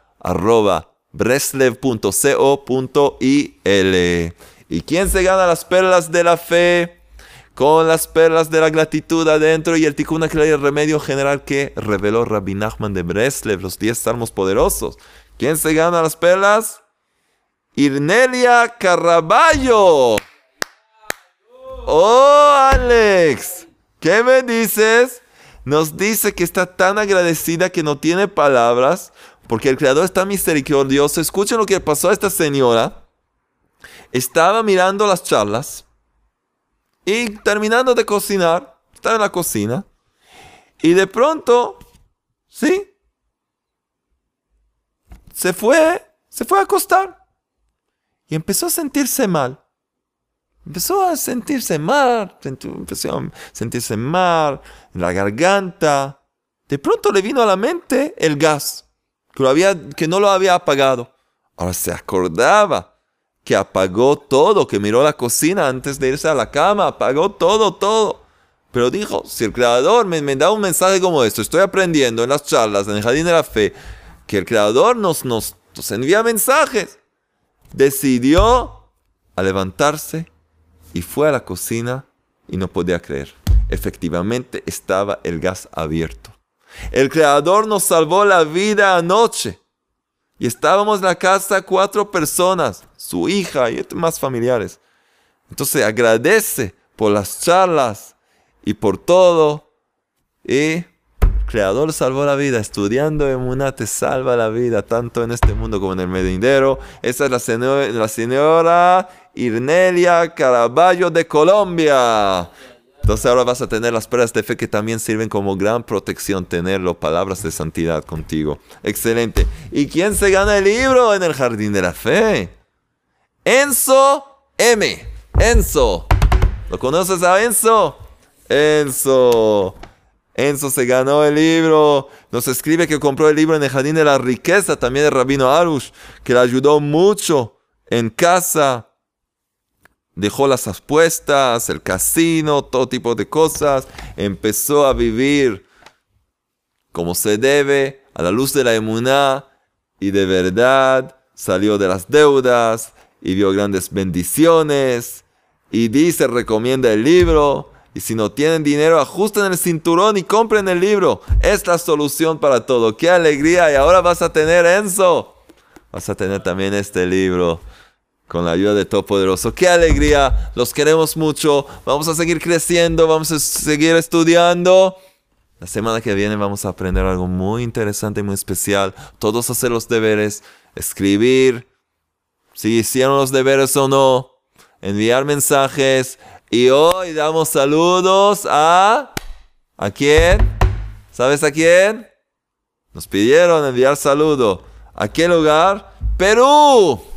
¿Y 4.69 4.83
quién 4.83 5.09
se 5.09 5.23
gana 5.23 5.47
las 5.47 5.65
perlas 5.65 6.13
de 6.13 6.23
la 6.23 6.37
fe? 6.37 7.00
Con 7.55 7.89
las 7.89 8.07
perlas 8.09 8.51
de 8.51 8.61
la 8.61 8.71
gratitud 8.71 9.29
adentro 9.29 9.77
y 9.77 9.85
el 9.85 9.95
tikkun 9.95 10.23
el 10.23 10.61
remedio 10.61 11.01
general 11.01 11.45
que 11.45 11.73
reveló 11.77 12.25
Rabbi 12.25 12.55
Nachman 12.55 12.95
de 12.95 13.03
Breslev, 13.03 13.61
los 13.61 13.79
10 13.79 13.99
salmos 13.99 14.31
poderosos. 14.31 14.97
¿Quién 15.39 15.57
se 15.57 15.75
gana 15.75 16.03
las 16.03 16.17
perlas? 16.17 16.83
Irnelia 17.75 18.77
Caraballo. 18.79 20.17
Oh, 21.87 22.69
Alex, 22.73 23.67
¿qué 24.01 24.23
me 24.23 24.43
dices? 24.43 25.23
Nos 25.65 25.97
dice 25.97 26.35
que 26.35 26.45
está 26.45 26.77
tan 26.77 26.99
agradecida 26.99 27.71
que 27.71 27.83
no 27.83 27.99
tiene 27.99 28.29
palabras 28.29 29.13
porque 29.47 29.69
el 29.69 29.77
Creador 29.77 30.05
está 30.05 30.25
misericordioso. 30.25 31.21
Escuchen 31.21 31.59
lo 31.59 31.67
que 31.67 31.81
pasó 31.81 32.09
a 32.09 32.13
esta 32.13 32.31
señora. 32.31 33.05
Estaba 34.13 34.63
mirando 34.63 35.07
las 35.07 35.25
charlas 35.25 35.85
y 37.11 37.31
terminando 37.39 37.93
de 37.93 38.07
cocinar, 38.07 38.81
estaba 38.95 39.17
en 39.17 39.21
la 39.23 39.33
cocina. 39.33 39.85
Y 40.81 40.93
de 40.95 41.09
pronto, 41.09 41.77
¿sí? 42.47 42.97
Se 45.33 45.53
fue, 45.53 46.07
se 46.29 46.45
fue 46.45 46.61
a 46.61 46.63
acostar. 46.63 47.27
Y 48.29 48.37
empezó 48.37 48.67
a 48.67 48.71
sentirse 48.71 49.27
mal. 49.27 49.61
Empezó 50.65 51.05
a 51.05 51.17
sentirse 51.17 51.81
mal, 51.81 52.39
empezó 52.45 53.19
a 53.19 53.31
sentirse 53.53 53.97
mal 53.97 54.61
en 54.95 55.01
la 55.01 55.13
garganta. 55.13 56.23
De 56.69 56.79
pronto 56.79 57.11
le 57.11 57.23
vino 57.23 57.43
a 57.43 57.47
la 57.47 57.57
mente 57.57 58.15
el 58.19 58.37
gas, 58.37 58.89
que, 59.33 59.43
lo 59.43 59.49
había, 59.49 59.89
que 59.91 60.07
no 60.07 60.21
lo 60.21 60.31
había 60.31 60.55
apagado. 60.55 61.13
Ahora 61.57 61.73
se 61.73 61.93
acordaba 61.93 62.90
apagó 63.57 64.17
todo, 64.19 64.67
que 64.67 64.79
miró 64.79 65.03
la 65.03 65.13
cocina 65.13 65.69
antes 65.69 65.99
de 65.99 66.09
irse 66.09 66.29
a 66.29 66.35
la 66.35 66.51
cama, 66.51 66.87
apagó 66.87 67.31
todo, 67.31 67.75
todo. 67.75 68.23
Pero 68.73 68.91
dijo, 68.91 69.25
si 69.27 69.45
el 69.45 69.53
Creador 69.53 70.07
me, 70.07 70.21
da 70.37 70.51
un 70.51 70.61
mensaje 70.61 71.01
como 71.01 71.25
esto, 71.25 71.43
estoy 71.43 71.61
aprendiendo 71.61 72.23
en 72.23 72.31
las 72.31 72.45
charlas, 72.45 72.87
en 72.87 72.97
el 72.97 73.03
Jardín 73.03 73.25
de 73.25 73.33
la 73.33 73.43
Fe, 73.43 73.75
que 74.27 74.39
el 74.39 74.45
Creador 74.45 74.97
nos, 74.97 75.25
nos, 75.25 75.57
nos 75.77 75.91
envía 75.91 76.23
mensajes. 76.23 76.99
Decidió 77.73 78.89
a 79.35 79.43
levantarse 79.43 80.31
y 80.93 81.03
fue 81.03 81.29
a 81.29 81.33
la 81.33 81.45
cocina 81.45 82.05
y 82.49 82.57
no 82.57 82.69
podía 82.69 83.01
creer. 83.01 83.35
Efectivamente 83.69 84.63
estaba 84.67 85.21
el 85.25 85.41
gas 85.41 85.69
abierto. 85.73 86.35
El 86.93 87.09
Creador 87.09 87.67
nos 87.67 87.85
salvó 87.85 88.25
la 88.25 88.45
vida 88.45 88.97
anoche. 88.97 89.61
Y 90.41 90.47
estábamos 90.47 91.01
en 91.01 91.05
la 91.05 91.15
casa 91.15 91.61
cuatro 91.61 92.11
personas, 92.11 92.83
su 92.97 93.29
hija 93.29 93.71
y 93.71 93.87
más 93.95 94.19
familiares. 94.19 94.81
Entonces 95.51 95.85
agradece 95.85 96.75
por 96.97 97.13
las 97.13 97.43
charlas 97.43 98.17
y 98.65 98.73
por 98.73 98.97
todo. 98.97 99.71
Y 100.43 100.83
Creador 101.47 101.93
salvó 101.93 102.25
la 102.25 102.37
vida. 102.37 102.59
Estudiando 102.59 103.29
en 103.29 103.41
una 103.41 103.75
te 103.75 103.87
salva 103.87 104.35
la 104.35 104.49
vida, 104.49 104.81
tanto 104.81 105.23
en 105.23 105.33
este 105.33 105.53
mundo 105.53 105.79
como 105.79 105.93
en 105.93 106.01
el 106.01 106.09
medindero. 106.09 106.79
Esa 107.03 107.27
es 107.27 107.31
la 107.31 107.39
señora, 107.39 107.89
la 107.89 108.09
señora 108.09 109.09
Irnelia 109.35 110.33
Caraballo 110.35 111.11
de 111.11 111.27
Colombia. 111.27 112.49
Entonces 113.11 113.27
ahora 113.27 113.43
vas 113.43 113.61
a 113.61 113.69
tener 113.69 113.93
las 113.93 114.07
pruebas 114.07 114.33
de 114.33 114.45
fe 114.45 114.57
que 114.57 114.69
también 114.69 115.01
sirven 115.01 115.29
como 115.29 115.57
gran 115.57 115.83
protección, 115.83 116.45
tenerlo, 116.45 117.01
palabras 117.01 117.43
de 117.43 117.51
santidad 117.51 118.05
contigo. 118.05 118.61
Excelente. 118.85 119.49
¿Y 119.73 119.89
quién 119.89 120.15
se 120.15 120.31
gana 120.31 120.59
el 120.59 120.63
libro 120.63 121.13
en 121.13 121.25
el 121.25 121.35
jardín 121.35 121.73
de 121.73 121.83
la 121.83 121.93
fe? 121.93 122.51
Enzo 123.45 124.25
M. 124.57 125.09
Enzo. 125.41 126.07
¿Lo 126.71 126.79
conoces 126.79 127.21
a 127.25 127.43
Enzo? 127.43 127.99
Enzo. 128.49 129.75
Enzo 130.33 130.71
se 130.71 130.87
ganó 130.87 131.25
el 131.25 131.35
libro. 131.35 132.07
Nos 132.31 132.47
escribe 132.47 132.87
que 132.87 133.01
compró 133.01 133.29
el 133.29 133.35
libro 133.35 133.57
en 133.57 133.63
el 133.65 133.71
Jardín 133.71 133.97
de 133.97 134.05
la 134.05 134.19
Riqueza, 134.19 134.79
también 134.79 135.07
de 135.07 135.11
Rabino 135.11 135.51
Arush, 135.51 135.91
que 136.23 136.33
le 136.33 136.39
ayudó 136.39 136.79
mucho 136.79 137.57
en 137.87 138.09
casa 138.09 138.90
dejó 140.21 140.47
las 140.47 140.69
apuestas, 140.69 141.69
el 141.71 141.83
casino, 141.83 142.63
todo 142.65 142.89
tipo 142.89 143.15
de 143.15 143.29
cosas, 143.29 143.89
empezó 144.17 144.87
a 144.87 144.93
vivir 144.93 145.67
como 146.93 147.15
se 147.15 147.39
debe, 147.39 148.05
a 148.15 148.23
la 148.23 148.31
luz 148.31 148.53
de 148.53 148.65
la 148.65 148.75
emuná, 148.75 149.47
y 150.01 150.11
de 150.11 150.27
verdad 150.27 151.17
salió 151.35 151.79
de 151.79 151.89
las 151.89 152.09
deudas 152.09 152.93
y 153.21 153.35
vio 153.35 153.53
grandes 153.53 153.91
bendiciones. 153.91 155.25
Y 155.71 155.89
dice, 155.89 156.27
recomienda 156.27 156.93
el 156.93 157.05
libro. 157.05 157.71
Y 157.95 158.01
si 158.01 158.15
no 158.15 158.33
tienen 158.33 158.63
dinero, 158.63 158.99
ajusten 159.01 159.45
el 159.47 159.59
cinturón 159.59 160.17
y 160.17 160.23
compren 160.23 160.69
el 160.69 160.81
libro. 160.81 161.23
Es 161.43 161.67
la 161.67 161.79
solución 161.79 162.39
para 162.39 162.67
todo. 162.67 162.97
¡Qué 162.97 163.11
alegría! 163.11 163.71
Y 163.71 163.75
ahora 163.75 164.01
vas 164.01 164.23
a 164.23 164.33
tener 164.33 164.65
Enzo. 164.65 165.35
Vas 165.93 166.09
a 166.09 166.15
tener 166.15 166.43
también 166.43 166.73
este 166.73 167.07
libro 167.07 167.61
con 168.31 168.45
la 168.45 168.53
ayuda 168.53 168.75
de 168.75 168.85
Todopoderoso. 168.85 169.53
¡Qué 169.53 169.69
alegría! 169.69 170.53
Los 170.55 170.73
queremos 170.73 171.17
mucho. 171.17 171.67
Vamos 171.85 172.07
a 172.07 172.15
seguir 172.15 172.41
creciendo, 172.41 173.09
vamos 173.09 173.33
a 173.33 173.41
seguir 173.41 173.97
estudiando. 173.97 174.97
La 175.59 175.67
semana 175.67 176.01
que 176.01 176.15
viene 176.15 176.37
vamos 176.37 176.65
a 176.65 176.69
aprender 176.69 177.05
algo 177.05 177.27
muy 177.27 177.65
interesante 177.65 178.21
y 178.21 178.23
muy 178.23 178.35
especial. 178.35 178.95
Todos 179.19 179.51
hacer 179.51 179.73
los 179.73 179.89
deberes, 179.89 180.45
escribir, 180.77 181.67
si 182.55 182.79
hicieron 182.79 183.17
los 183.17 183.33
deberes 183.33 183.77
o 183.77 183.89
no, 183.89 184.31
enviar 184.81 185.25
mensajes. 185.25 186.21
Y 186.51 186.69
hoy 186.69 187.13
damos 187.13 187.49
saludos 187.49 188.47
a... 188.49 189.13
¿A 189.77 189.91
quién? 189.91 190.39
¿Sabes 191.11 191.43
a 191.43 191.51
quién? 191.51 192.07
Nos 192.93 193.09
pidieron 193.09 193.67
enviar 193.67 193.97
saludo. 193.97 194.63
¿A 194.95 195.09
qué 195.09 195.27
lugar? 195.27 195.97
Perú. 196.17 197.10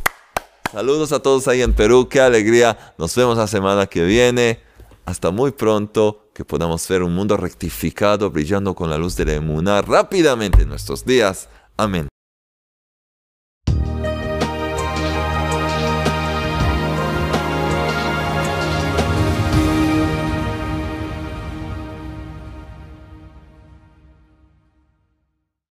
Saludos 0.74 1.12
a 1.12 1.20
todos 1.20 1.48
ahí 1.48 1.62
en 1.62 1.74
Perú, 1.74 2.10
qué 2.10 2.20
alegría. 2.20 2.96
Nos 2.98 3.16
vemos 3.16 3.38
la 3.38 3.46
semana 3.46 3.86
que 3.86 4.04
viene. 4.04 4.60
Hasta 5.06 5.30
muy 5.30 5.52
pronto. 5.52 6.32
que 6.34 6.44
podamos 6.46 6.88
ver 6.88 7.04
un 7.04 7.14
mundo 7.14 7.38
rectificado 7.38 8.32
brillando 8.32 8.74
con 8.74 8.90
la 8.90 8.98
luz 8.98 9.16
de 9.16 9.26
la 9.26 9.34
emuná 9.34 9.84
rápidamente 9.84 10.64
en 10.64 10.70
nuestros 10.70 11.06
días. 11.06 11.48
Amén. 11.78 12.13